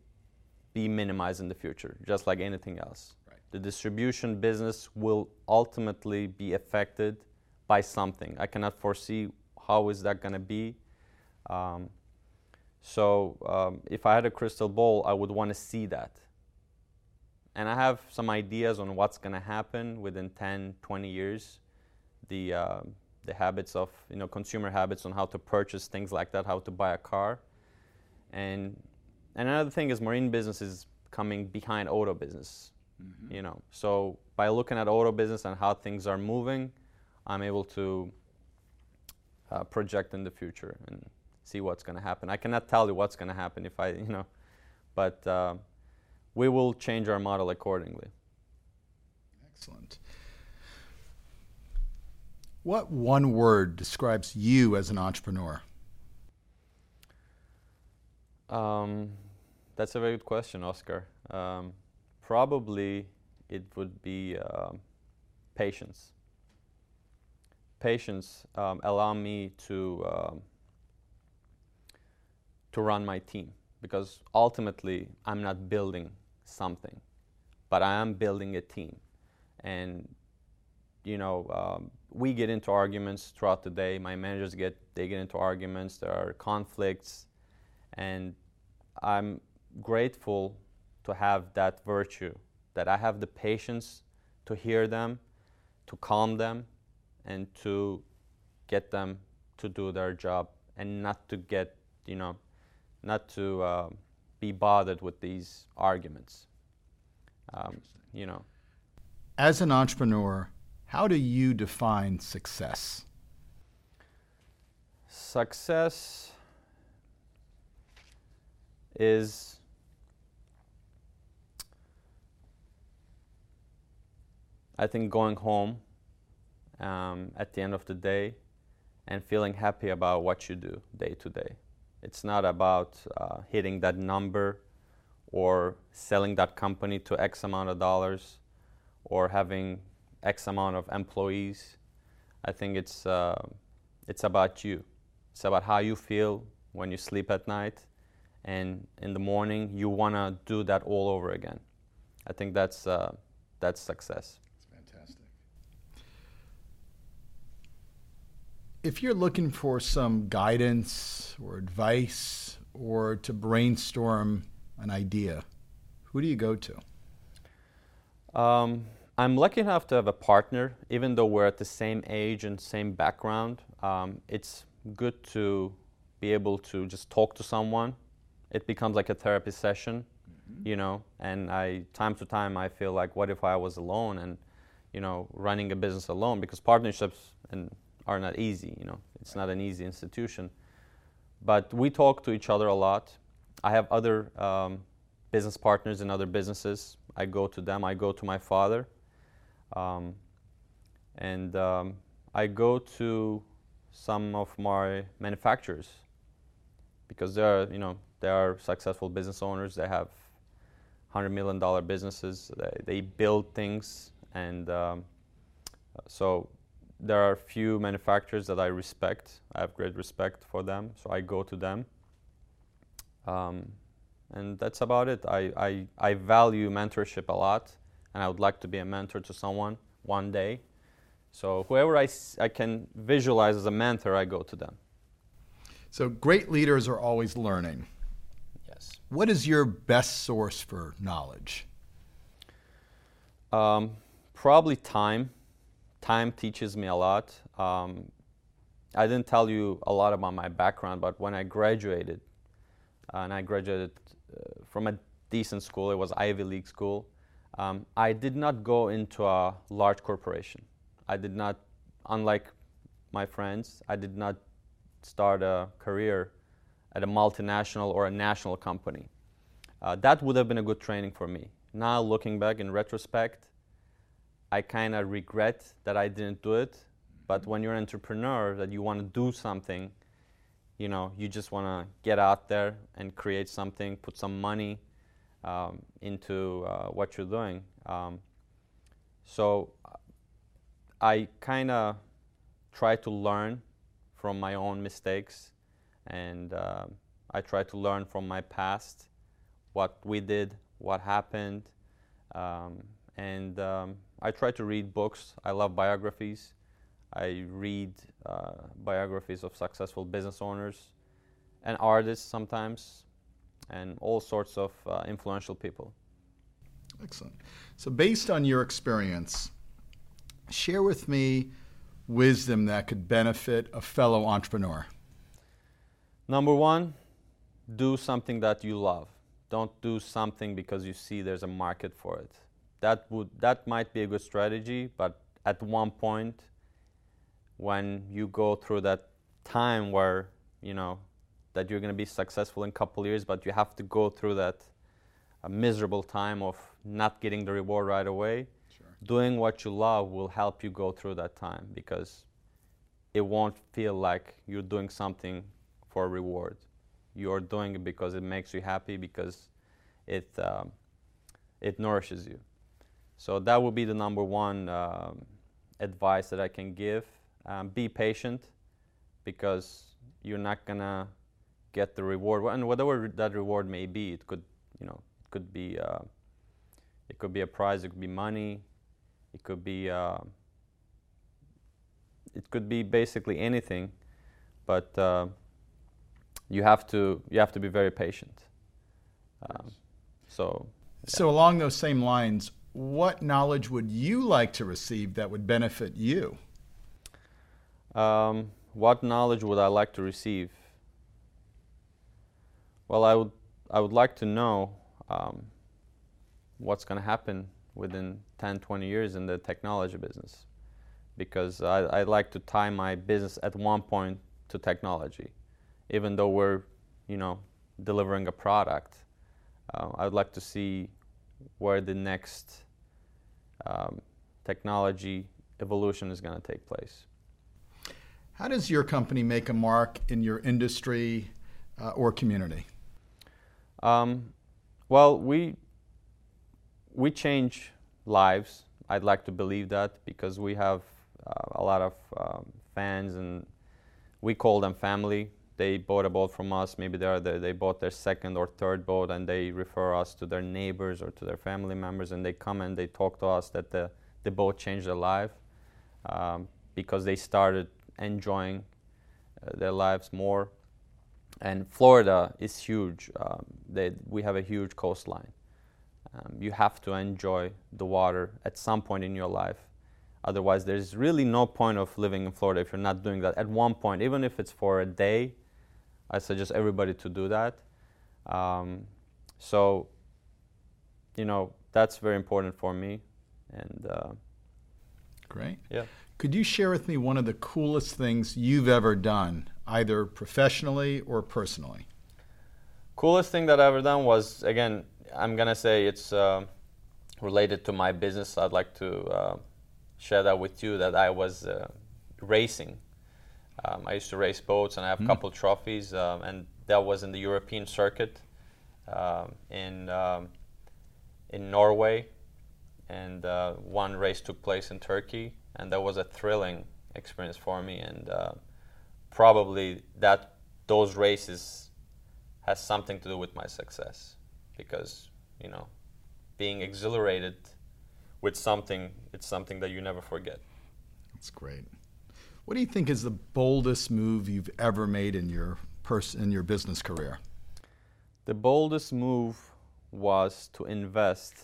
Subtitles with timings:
[0.72, 3.14] be minimized in the future, just like anything else.
[3.28, 3.38] Right.
[3.50, 7.16] The distribution business will ultimately be affected
[7.66, 8.36] by something.
[8.38, 9.28] I cannot foresee
[9.66, 10.76] how is that going to be.
[11.50, 11.90] Um,
[12.82, 16.20] so um, if I had a crystal ball, I would want to see that.
[17.56, 21.60] And I have some ideas on what's going to happen within 10, 20 years.
[22.28, 22.80] The, uh,
[23.24, 26.60] the habits of, you know, consumer habits on how to purchase things like that, how
[26.60, 27.40] to buy a car.
[28.32, 28.76] And,
[29.36, 32.72] and another thing is marine business is coming behind auto business.
[33.28, 36.72] You know, so by looking at auto business and how things are moving,
[37.26, 38.10] I'm able to
[39.50, 41.04] uh, project in the future and
[41.44, 42.30] see what's going to happen.
[42.30, 44.26] I cannot tell you what's going to happen if I, you know,
[44.94, 45.54] but uh,
[46.34, 48.08] we will change our model accordingly.
[49.54, 49.98] Excellent.
[52.64, 55.60] What one word describes you as an entrepreneur?
[58.48, 59.10] Um,
[59.76, 61.06] that's a very good question, Oscar.
[61.30, 61.74] Um,
[62.22, 63.06] probably
[63.50, 64.80] it would be um
[65.54, 66.12] patience.
[67.80, 70.42] Patience um, allow me to um,
[72.72, 76.08] to run my team because ultimately I'm not building
[76.46, 76.98] something,
[77.68, 78.96] but I am building a team,
[79.62, 80.08] and
[81.04, 83.98] you know um, we get into arguments throughout the day.
[83.98, 85.98] My managers get they get into arguments.
[85.98, 87.26] There are conflicts,
[87.94, 88.34] and
[89.02, 89.40] I'm
[89.82, 90.56] grateful
[91.04, 92.34] to have that virtue
[92.74, 94.02] that I have the patience
[94.46, 95.18] to hear them,
[95.88, 96.64] to calm them,
[97.26, 98.02] and to
[98.68, 99.18] get them
[99.58, 102.36] to do their job and not to get, you know,
[103.02, 103.88] not to uh,
[104.40, 106.46] be bothered with these arguments.
[107.52, 107.80] Um,
[108.12, 108.42] you know,
[109.38, 110.48] As an entrepreneur,
[110.94, 113.04] how do you define success?
[115.08, 116.30] success
[119.00, 119.58] is
[124.78, 125.78] I think going home
[126.78, 128.34] um, at the end of the day
[129.08, 131.56] and feeling happy about what you do day to day.
[132.04, 134.60] It's not about uh, hitting that number
[135.32, 138.38] or selling that company to X amount of dollars
[139.04, 139.80] or having
[140.24, 141.76] X amount of employees.
[142.44, 143.40] I think it's uh,
[144.08, 144.82] it's about you.
[145.32, 147.86] It's about how you feel when you sleep at night,
[148.44, 151.60] and in the morning you want to do that all over again.
[152.26, 153.14] I think that's uh,
[153.60, 154.40] that's success.
[154.54, 155.26] That's fantastic.
[158.82, 164.44] If you're looking for some guidance or advice or to brainstorm
[164.78, 165.44] an idea,
[166.04, 168.38] who do you go to?
[168.38, 172.42] Um, I'm lucky enough to have a partner, even though we're at the same age
[172.42, 173.62] and same background.
[173.80, 174.64] Um, it's
[174.96, 175.72] good to
[176.18, 177.94] be able to just talk to someone.
[178.50, 180.04] It becomes like a therapy session,
[180.50, 180.66] mm-hmm.
[180.66, 181.04] you know.
[181.20, 184.36] And I, time to time, I feel like, what if I was alone and,
[184.92, 186.40] you know, running a business alone?
[186.40, 187.70] Because partnerships and
[188.08, 188.98] are not easy, you know.
[189.20, 190.50] It's not an easy institution.
[191.40, 193.12] But we talk to each other a lot.
[193.62, 194.80] I have other um,
[195.30, 196.96] business partners in other businesses.
[197.16, 197.84] I go to them.
[197.84, 198.88] I go to my father
[199.74, 200.14] um,
[201.18, 201.94] and um,
[202.34, 203.42] I go to
[203.90, 205.88] some of my manufacturers
[207.08, 209.74] because they are, you know, they are successful business owners.
[209.74, 210.08] They have
[211.10, 212.50] hundred million dollar businesses.
[212.56, 215.04] They, they build things, and um,
[216.08, 216.48] so
[216.98, 219.40] there are a few manufacturers that I respect.
[219.54, 221.84] I have great respect for them, so I go to them.
[223.26, 223.72] Um,
[224.32, 225.24] and that's about it.
[225.26, 227.70] I, I, I value mentorship a lot
[228.14, 230.60] and I would like to be a mentor to someone one day.
[231.32, 234.76] So whoever I, I can visualize as a mentor, I go to them.
[235.90, 237.86] So great leaders are always learning.
[238.68, 238.92] Yes.
[239.08, 241.66] What is your best source for knowledge?
[243.52, 243.90] Um,
[244.32, 245.30] probably time.
[246.00, 247.32] Time teaches me a lot.
[247.58, 248.10] Um,
[248.94, 252.20] I didn't tell you a lot about my background, but when I graduated,
[253.12, 253.90] uh, and I graduated
[254.36, 254.98] uh, from a
[255.30, 257.06] decent school, it was Ivy League school.
[257.58, 260.64] Um, I did not go into a large corporation.
[261.08, 261.60] I did not,
[262.08, 262.46] unlike
[263.12, 264.36] my friends, I did not
[265.02, 266.32] start a career
[266.94, 269.08] at a multinational or a national company.
[269.82, 271.48] Uh, that would have been a good training for me.
[271.72, 273.46] Now, looking back in retrospect,
[274.50, 276.78] I kind of regret that I didn't do it.
[277.26, 279.90] But when you're an entrepreneur, that you want to do something,
[280.78, 284.78] you know, you just want to get out there and create something, put some money,
[285.44, 287.62] um, into uh, what you're doing.
[287.86, 288.20] Um,
[289.24, 289.70] so
[291.00, 291.96] I kind of
[292.72, 293.62] try to learn
[294.16, 295.50] from my own mistakes,
[296.06, 296.86] and uh,
[297.32, 299.04] I try to learn from my past,
[299.72, 301.62] what we did, what happened,
[302.34, 302.82] um,
[303.16, 305.34] and um, I try to read books.
[305.44, 306.54] I love biographies.
[307.12, 307.92] I read
[308.26, 308.52] uh,
[308.84, 310.90] biographies of successful business owners
[311.62, 313.03] and artists sometimes
[313.70, 315.92] and all sorts of uh, influential people.
[317.02, 317.34] Excellent.
[317.76, 319.50] So, based on your experience,
[320.50, 321.50] share with me
[322.06, 324.86] wisdom that could benefit a fellow entrepreneur.
[326.28, 326.94] Number one,
[327.76, 329.08] do something that you love.
[329.50, 332.32] Don't do something because you see there's a market for it.
[332.80, 336.42] That would that might be a good strategy, but at one point
[337.56, 339.08] when you go through that
[339.44, 340.28] time where,
[340.60, 340.98] you know,
[341.54, 344.10] that you're going to be successful in a couple years, but you have to go
[344.10, 344.60] through that
[345.42, 348.46] uh, miserable time of not getting the reward right away.
[348.76, 348.86] Sure.
[349.04, 352.24] Doing what you love will help you go through that time because
[353.14, 355.42] it won't feel like you're doing something
[355.88, 356.56] for a reward.
[357.14, 359.48] You're doing it because it makes you happy, because
[360.06, 360.72] it, um,
[361.60, 362.40] it nourishes you.
[363.16, 365.24] So that would be the number one um,
[365.78, 367.04] advice that I can give.
[367.46, 368.48] Um, be patient
[369.24, 369.84] because
[370.22, 371.06] you're not going to
[371.74, 374.42] get the reward, and whatever that reward may be, it could,
[374.80, 375.98] you know, it could be, uh,
[377.10, 378.62] it could be a prize, it could be money,
[379.34, 380.18] it could be, uh,
[382.34, 383.92] it could be basically anything,
[384.64, 385.26] but uh,
[386.48, 388.44] you have to you have to be very patient.
[389.50, 389.70] Um,
[390.28, 390.66] so.
[390.66, 390.70] Yeah.
[391.06, 395.94] So along those same lines, what knowledge would you like to receive that would benefit
[395.94, 396.38] you?
[397.94, 400.50] Um, what knowledge would I like to receive?
[402.88, 403.30] Well, I would,
[403.70, 404.76] I would like to know
[405.08, 405.46] um,
[406.58, 410.46] what's going to happen within 10, 20 years in the technology business
[411.16, 414.18] because I, I like to tie my business at one point
[414.48, 415.30] to technology.
[415.90, 416.62] Even though we're,
[417.08, 417.38] you know,
[417.82, 418.96] delivering a product,
[419.74, 420.88] uh, I would like to see
[421.58, 422.64] where the next
[423.66, 424.00] um,
[424.44, 425.26] technology
[425.60, 427.04] evolution is going to take place.
[428.34, 431.30] How does your company make a mark in your industry
[431.80, 432.66] uh, or community?
[433.84, 434.32] Um,
[434.88, 435.56] well, we
[436.94, 437.70] we change
[438.06, 438.62] lives.
[438.88, 440.82] I'd like to believe that because we have
[441.26, 443.46] uh, a lot of um, fans and
[444.22, 445.30] we call them family.
[445.58, 446.78] They bought a boat from us.
[446.78, 450.26] Maybe they the, they bought their second or third boat, and they refer us to
[450.26, 453.50] their neighbors or to their family members, and they come and they talk to us
[453.50, 453.90] that the
[454.22, 455.32] the boat changed their life
[456.06, 457.66] um, because they started
[457.98, 458.64] enjoying
[459.42, 460.48] uh, their lives more.
[461.44, 463.10] And Florida is huge.
[463.20, 465.30] Um, they, we have a huge coastline.
[466.14, 469.58] Um, you have to enjoy the water at some point in your life.
[470.24, 473.36] Otherwise, there's really no point of living in Florida if you're not doing that.
[473.36, 475.34] At one point, even if it's for a day,
[476.10, 477.58] I suggest everybody to do that.
[478.24, 478.86] Um,
[479.38, 479.88] so,
[481.14, 483.02] you know, that's very important for me.
[483.52, 484.12] And uh,
[485.28, 485.58] great.
[485.68, 485.84] Yeah.
[486.16, 491.00] Could you share with me one of the coolest things you've ever done, either professionally
[491.00, 491.86] or personally?
[492.96, 496.44] Coolest thing that I ever done was again, I'm gonna say it's uh,
[497.20, 498.38] related to my business.
[498.38, 499.36] I'd like to uh,
[499.98, 501.68] share that with you that I was uh,
[502.20, 502.78] racing.
[503.64, 505.06] Um, I used to race boats and I have a mm.
[505.06, 508.20] couple trophies, um, and that was in the European circuit
[508.88, 510.28] um, in um,
[511.30, 512.06] in Norway,
[512.88, 517.62] and uh, one race took place in Turkey, and that was a thrilling experience for
[517.62, 517.78] me.
[517.78, 518.32] And uh,
[519.14, 520.34] probably that
[520.66, 521.70] those races
[522.42, 524.16] has something to do with my success
[524.58, 525.08] because
[525.40, 525.66] you know
[526.36, 527.36] being exhilarated
[528.20, 530.40] with something it's something that you never forget.
[531.14, 531.64] That's great.
[532.44, 536.32] What do you think is the boldest move you've ever made in your pers- in
[536.32, 537.18] your business career?
[538.26, 539.36] The boldest move
[539.92, 541.34] was to invest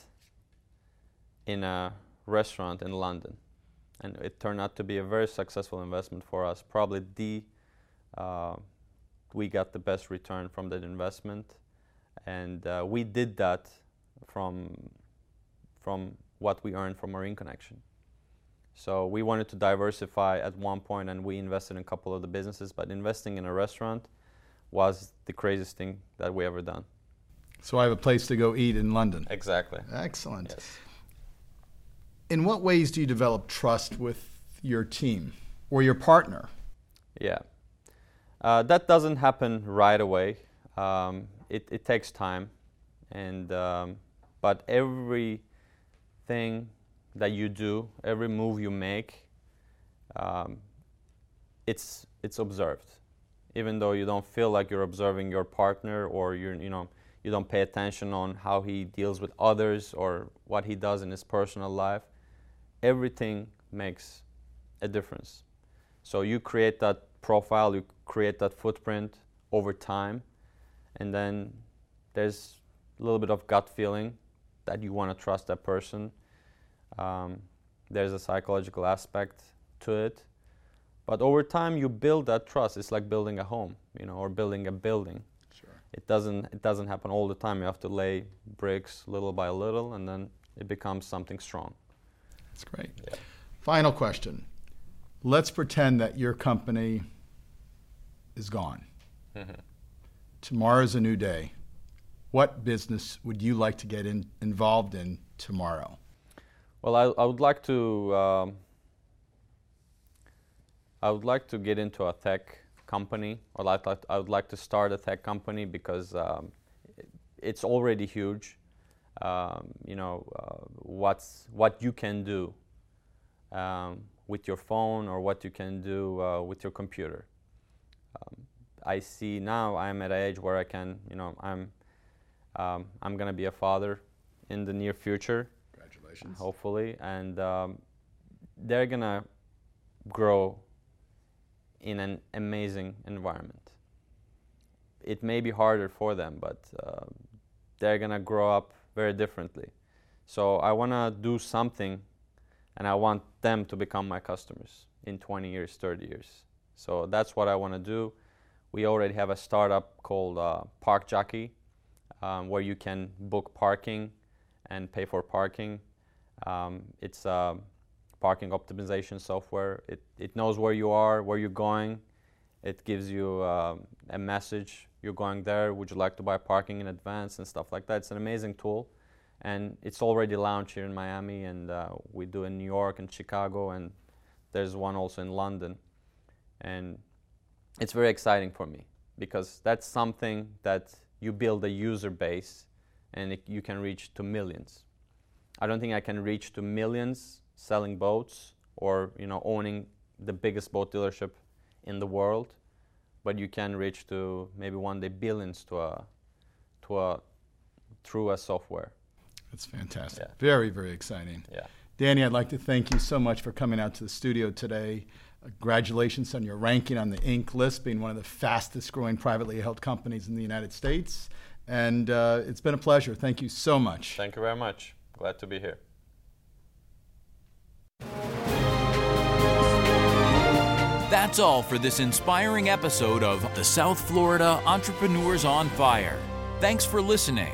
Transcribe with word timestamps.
in 1.47 1.63
a 1.63 1.93
restaurant 2.27 2.83
in 2.83 2.93
London 2.93 3.37
and 4.01 4.17
it 4.17 4.41
turned 4.41 4.61
out 4.61 4.77
to 4.77 4.85
be 4.85 4.99
a 4.99 5.05
very 5.05 5.29
successful 5.29 5.83
investment 5.83 6.25
for 6.25 6.45
us. 6.45 6.63
Probably 6.63 7.03
the 7.15 7.43
uh, 8.17 8.57
we 9.33 9.49
got 9.49 9.73
the 9.73 9.79
best 9.79 10.11
return 10.11 10.49
from 10.49 10.69
that 10.71 10.83
investment, 10.83 11.55
and 12.27 12.67
uh, 12.67 12.85
we 12.87 13.05
did 13.05 13.37
that 13.37 13.71
from 14.27 14.71
from 15.83 16.17
what 16.39 16.63
we 16.63 16.75
earned 16.75 16.99
from 16.99 17.13
Marine 17.13 17.37
Connection. 17.37 17.81
So 18.75 19.07
we 19.07 19.23
wanted 19.23 19.49
to 19.49 19.57
diversify 19.57 20.39
at 20.39 20.57
one 20.57 20.81
point, 20.81 21.11
and 21.11 21.25
we 21.25 21.39
invested 21.39 21.77
in 21.77 21.81
a 21.81 21.85
couple 21.85 22.15
of 22.15 22.23
the 22.23 22.29
businesses. 22.29 22.73
But 22.73 22.91
investing 22.91 23.39
in 23.39 23.45
a 23.45 23.53
restaurant 23.53 24.07
was 24.71 25.13
the 25.27 25.33
craziest 25.33 25.77
thing 25.77 26.01
that 26.19 26.33
we 26.35 26.45
ever 26.45 26.63
done. 26.63 26.85
So 27.63 27.79
I 27.79 27.83
have 27.83 27.93
a 27.93 27.97
place 27.97 28.27
to 28.29 28.37
go 28.37 28.57
eat 28.57 28.77
in 28.77 28.93
London. 28.93 29.27
Exactly. 29.31 29.81
Excellent. 29.93 30.55
Yes 30.57 30.79
in 32.31 32.45
what 32.45 32.63
ways 32.63 32.91
do 32.91 33.01
you 33.01 33.07
develop 33.07 33.49
trust 33.49 33.99
with 33.99 34.31
your 34.63 34.85
team 34.85 35.33
or 35.69 35.83
your 35.83 35.95
partner? 35.95 36.49
Yeah, 37.21 37.39
uh, 38.41 38.63
that 38.65 38.89
doesn't 38.89 39.17
happen 39.17 39.63
right 39.65 40.01
away. 40.01 40.37
Um, 40.77 41.29
it, 41.49 41.69
it, 41.71 41.85
takes 41.85 42.11
time, 42.11 42.51
and 43.13 43.53
um, 43.53 43.97
but 44.41 44.63
everything 44.69 45.41
that 47.17 47.33
you 47.33 47.49
do, 47.49 47.89
every 48.05 48.29
move 48.29 48.61
you 48.61 48.71
make, 48.71 49.27
um, 50.17 50.59
it's 51.67 52.07
it's 52.23 52.39
observed, 52.39 52.97
even 53.55 53.79
though 53.79 53.93
you 53.93 54.07
don't 54.07 54.27
feel 54.27 54.51
like 54.51 54.71
you're 54.71 54.83
observing 54.85 55.31
your 55.31 55.45
partner 55.45 56.07
or 56.07 56.35
you're 56.35 56.55
you 56.55 56.71
know 56.71 56.89
you 57.25 57.31
don't 57.31 57.49
pay 57.49 57.61
attention 57.61 58.15
on 58.15 58.35
how 58.35 58.63
he 58.63 58.85
deals 58.85 59.21
with 59.21 59.33
others 59.39 59.93
or 59.93 60.31
what 60.45 60.65
he 60.65 60.75
does 60.75 61.03
in 61.03 61.11
his 61.11 61.23
personal 61.23 61.69
life 61.69 62.03
everything 62.83 63.47
makes 63.73 64.23
a 64.83 64.89
difference. 64.89 65.45
So 66.03 66.23
you 66.23 66.41
create 66.41 66.81
that 66.81 67.03
profile, 67.21 67.75
you 67.75 67.85
create 68.11 68.41
that 68.41 68.53
footprint 68.53 69.21
over 69.53 69.73
time, 69.73 70.21
and 70.97 71.15
then 71.15 71.53
there's 72.13 72.57
a 72.99 73.05
little 73.05 73.21
bit 73.21 73.31
of 73.31 73.47
gut 73.47 73.69
feeling 73.69 74.19
that 74.65 74.83
you 74.83 74.93
want 74.93 75.17
to 75.17 75.25
trust 75.25 75.47
that 75.47 75.63
person. 75.63 76.11
Um, 76.99 77.41
there's 77.89 78.13
a 78.13 78.19
psychological 78.19 78.85
aspect 78.85 79.45
to 79.85 79.93
it, 79.93 80.25
but 81.07 81.23
over 81.23 81.45
time 81.45 81.77
you 81.77 81.89
build 81.89 82.27
that 82.27 82.49
trust. 82.49 82.77
It's 82.77 82.91
like 82.91 83.09
building 83.09 83.39
a 83.39 83.45
home, 83.45 83.77
you 84.01 84.07
know, 84.07 84.17
or 84.17 84.29
building 84.29 84.67
a 84.67 84.73
building. 84.73 85.23
Sure. 85.55 85.77
It 85.93 86.05
doesn't 86.09 86.47
it 86.47 86.63
doesn't 86.63 86.89
happen 86.89 87.13
all 87.13 87.29
the 87.29 87.41
time. 87.47 87.59
You 87.59 87.67
have 87.67 87.81
to 87.81 87.89
lay 88.03 88.25
bricks 88.57 89.05
little 89.07 89.33
by 89.33 89.49
little, 89.51 89.95
and 89.95 90.09
then 90.09 90.31
it 90.57 90.67
becomes 90.67 91.07
something 91.07 91.39
strong. 91.39 91.75
That's 92.49 92.65
great. 92.65 92.91
Yeah. 93.07 93.15
Final 93.61 93.93
question. 93.93 94.47
Let's 95.23 95.51
pretend 95.53 96.01
that 96.01 96.19
your 96.19 96.35
company 96.35 97.03
is 98.41 98.51
gone. 98.51 98.83
Mm-hmm. 99.37 99.61
Tomorrow's 100.49 100.95
a 101.01 101.03
new 101.09 101.17
day. 101.31 101.43
What 102.33 102.51
business 102.65 103.05
would 103.25 103.41
you 103.47 103.55
like 103.65 103.77
to 103.83 103.87
get 103.87 104.05
in, 104.07 104.19
involved 104.41 104.95
in 105.03 105.19
tomorrow? 105.47 105.91
Well, 106.83 106.95
I, 107.03 107.05
I 107.23 107.25
would 107.31 107.43
like 107.49 107.61
to. 107.65 107.77
Um, 108.25 108.49
I 111.03 111.11
would 111.11 111.27
like 111.33 111.45
to 111.53 111.59
get 111.59 111.77
into 111.79 112.01
a 112.13 112.13
tech 112.13 112.43
company, 112.87 113.33
or 113.55 113.65
like, 113.65 113.87
I 114.09 114.19
would 114.19 114.29
like 114.29 114.49
to 114.55 114.57
start 114.57 114.93
a 114.93 114.99
tech 114.99 115.23
company 115.23 115.65
because 115.65 116.15
um, 116.15 116.53
it's 117.51 117.65
already 117.65 118.07
huge 118.07 118.47
um, 119.23 119.69
you 119.85 119.97
know, 119.97 120.27
uh, 120.39 120.65
what's 120.77 121.47
what 121.53 121.83
you 121.83 121.93
can 121.93 122.25
do 122.25 122.55
um, 123.53 124.01
with 124.29 124.49
your 124.49 124.57
phone 124.57 125.09
or 125.09 125.21
what 125.21 125.45
you 125.45 125.51
can 125.51 125.83
do 125.83 126.21
uh, 126.21 126.41
with 126.43 126.63
your 126.65 126.71
computer. 126.71 127.27
Um, 128.17 128.47
I 128.85 128.99
see 129.01 129.41
now 129.41 129.77
I'm 129.77 130.03
at 130.03 130.11
an 130.11 130.19
age 130.19 130.39
where 130.39 130.57
I 130.57 130.65
can, 130.65 130.99
you 131.09 131.17
know, 131.17 131.35
I'm 131.41 131.73
um, 132.57 132.87
I'm 133.03 133.17
gonna 133.17 133.33
be 133.33 133.45
a 133.45 133.53
father 133.53 134.01
in 134.49 134.65
the 134.65 134.73
near 134.73 134.93
future. 134.93 135.49
Congratulations. 135.73 136.39
Hopefully, 136.39 136.97
and 137.01 137.39
um, 137.39 137.79
they're 138.57 138.87
gonna 138.87 139.25
grow 140.09 140.59
in 141.81 142.01
an 142.01 142.21
amazing 142.35 142.97
environment. 143.07 143.71
It 145.03 145.23
may 145.23 145.41
be 145.41 145.51
harder 145.51 145.89
for 145.89 146.15
them, 146.15 146.37
but 146.41 146.59
uh, 146.83 147.07
they're 147.79 147.99
gonna 147.99 148.19
grow 148.21 148.55
up 148.55 148.73
very 148.95 149.13
differently. 149.13 149.71
So 150.27 150.59
I 150.59 150.73
want 150.73 150.93
to 150.93 151.13
do 151.21 151.39
something 151.39 152.01
and 152.77 152.87
I 152.87 152.95
want 152.95 153.23
them 153.43 153.65
to 153.65 153.77
become 153.77 154.07
my 154.07 154.21
customers 154.21 154.87
in 155.05 155.19
20 155.19 155.51
years, 155.51 155.77
30 155.77 156.07
years. 156.07 156.45
So 156.81 157.05
that's 157.05 157.37
what 157.37 157.47
I 157.47 157.57
want 157.57 157.75
to 157.75 157.79
do. 157.79 158.15
We 158.73 158.87
already 158.87 159.13
have 159.13 159.29
a 159.29 159.37
startup 159.37 160.03
called 160.03 160.39
uh, 160.39 160.63
Park 160.81 161.07
Jockey 161.07 161.53
um, 162.23 162.49
where 162.49 162.63
you 162.63 162.75
can 162.75 163.11
book 163.19 163.53
parking 163.55 164.11
and 164.71 164.91
pay 164.91 165.05
for 165.05 165.23
parking. 165.23 165.81
Um, 166.47 166.85
it's 167.03 167.27
a 167.27 167.59
parking 168.21 168.49
optimization 168.51 169.21
software. 169.21 169.83
It, 169.89 170.01
it 170.19 170.35
knows 170.35 170.59
where 170.59 170.73
you 170.73 170.91
are, 170.91 171.23
where 171.23 171.37
you're 171.37 171.51
going. 171.51 172.01
It 172.63 172.83
gives 172.85 173.11
you 173.11 173.43
uh, 173.43 173.77
a 174.09 174.19
message 174.19 174.89
you're 175.03 175.13
going 175.13 175.43
there, 175.43 175.75
would 175.75 175.91
you 175.91 175.97
like 175.97 176.17
to 176.17 176.23
buy 176.23 176.39
parking 176.39 176.81
in 176.81 176.87
advance 176.87 177.39
and 177.39 177.47
stuff 177.47 177.73
like 177.73 177.87
that. 177.89 177.99
It's 177.99 178.11
an 178.11 178.17
amazing 178.17 178.55
tool. 178.55 178.89
And 179.43 179.77
it's 179.83 180.01
already 180.01 180.37
launched 180.37 180.75
here 180.75 180.85
in 180.87 180.95
Miami, 180.95 181.45
and 181.45 181.71
uh, 181.71 181.89
we 182.13 182.25
do 182.25 182.45
in 182.45 182.57
New 182.57 182.65
York 182.65 182.99
and 182.99 183.11
Chicago, 183.11 183.71
and 183.71 183.91
there's 184.53 184.77
one 184.77 184.97
also 184.97 185.23
in 185.23 185.31
London. 185.31 185.77
And 186.61 186.99
it's 187.81 187.93
very 187.93 188.09
exciting 188.09 188.51
for 188.51 188.67
me 188.67 188.87
because 189.19 189.61
that's 189.63 189.87
something 189.87 190.49
that 190.63 190.95
you 191.21 191.33
build 191.33 191.65
a 191.65 191.69
user 191.69 192.11
base 192.11 192.67
and 193.15 193.33
it, 193.33 193.43
you 193.47 193.63
can 193.63 193.81
reach 193.81 194.15
to 194.15 194.23
millions. 194.23 194.85
I 195.59 195.67
don't 195.67 195.81
think 195.81 195.95
I 195.95 196.01
can 196.01 196.23
reach 196.23 196.53
to 196.55 196.63
millions 196.63 197.41
selling 197.55 197.99
boats 197.99 198.55
or 198.77 199.11
you 199.19 199.27
know 199.27 199.43
owning 199.45 199.87
the 200.19 200.33
biggest 200.33 200.73
boat 200.73 200.91
dealership 200.93 201.31
in 201.85 201.99
the 201.99 202.07
world 202.07 202.55
but 203.25 203.39
you 203.39 203.49
can 203.49 203.77
reach 203.77 204.07
to 204.07 204.49
maybe 204.57 204.77
one 204.77 205.01
day 205.01 205.09
billions 205.09 205.65
to 205.65 205.79
a 205.79 206.05
to 206.83 206.99
a 206.99 207.21
through 208.03 208.31
a 208.31 208.39
software. 208.39 208.93
That's 209.51 209.67
fantastic. 209.67 210.25
Yeah. 210.29 210.35
Very, 210.39 210.71
very 210.71 210.93
exciting. 210.93 211.45
Yeah. 211.53 211.67
Danny, 211.99 212.25
I'd 212.25 212.33
like 212.33 212.49
to 212.51 212.59
thank 212.59 212.93
you 212.93 212.99
so 212.99 213.19
much 213.19 213.43
for 213.43 213.53
coming 213.53 213.79
out 213.79 213.95
to 213.95 214.05
the 214.05 214.09
studio 214.09 214.51
today. 214.51 215.07
Congratulations 215.43 216.35
on 216.35 216.43
your 216.43 216.57
ranking 216.57 216.99
on 216.99 217.11
the 217.11 217.17
Inc. 217.19 217.55
list, 217.55 217.85
being 217.85 218.01
one 218.01 218.11
of 218.11 218.17
the 218.17 218.25
fastest 218.25 218.93
growing 218.93 219.17
privately 219.17 219.61
held 219.61 219.81
companies 219.81 220.29
in 220.29 220.37
the 220.37 220.43
United 220.43 220.73
States. 220.73 221.31
And 221.67 222.11
uh, 222.11 222.43
it's 222.47 222.61
been 222.61 222.75
a 222.75 222.79
pleasure. 222.79 223.15
Thank 223.15 223.41
you 223.41 223.49
so 223.49 223.79
much. 223.79 224.17
Thank 224.17 224.37
you 224.37 224.43
very 224.43 224.57
much. 224.57 224.95
Glad 225.17 225.39
to 225.39 225.47
be 225.47 225.59
here. 225.61 225.79
That's 231.11 231.39
all 231.39 231.63
for 231.63 231.79
this 231.79 232.01
inspiring 232.01 232.69
episode 232.69 233.23
of 233.23 233.43
the 233.55 233.65
South 233.65 234.01
Florida 234.01 234.61
Entrepreneurs 234.67 235.45
on 235.45 235.69
Fire. 235.71 236.19
Thanks 236.61 236.85
for 236.85 237.01
listening. 237.01 237.53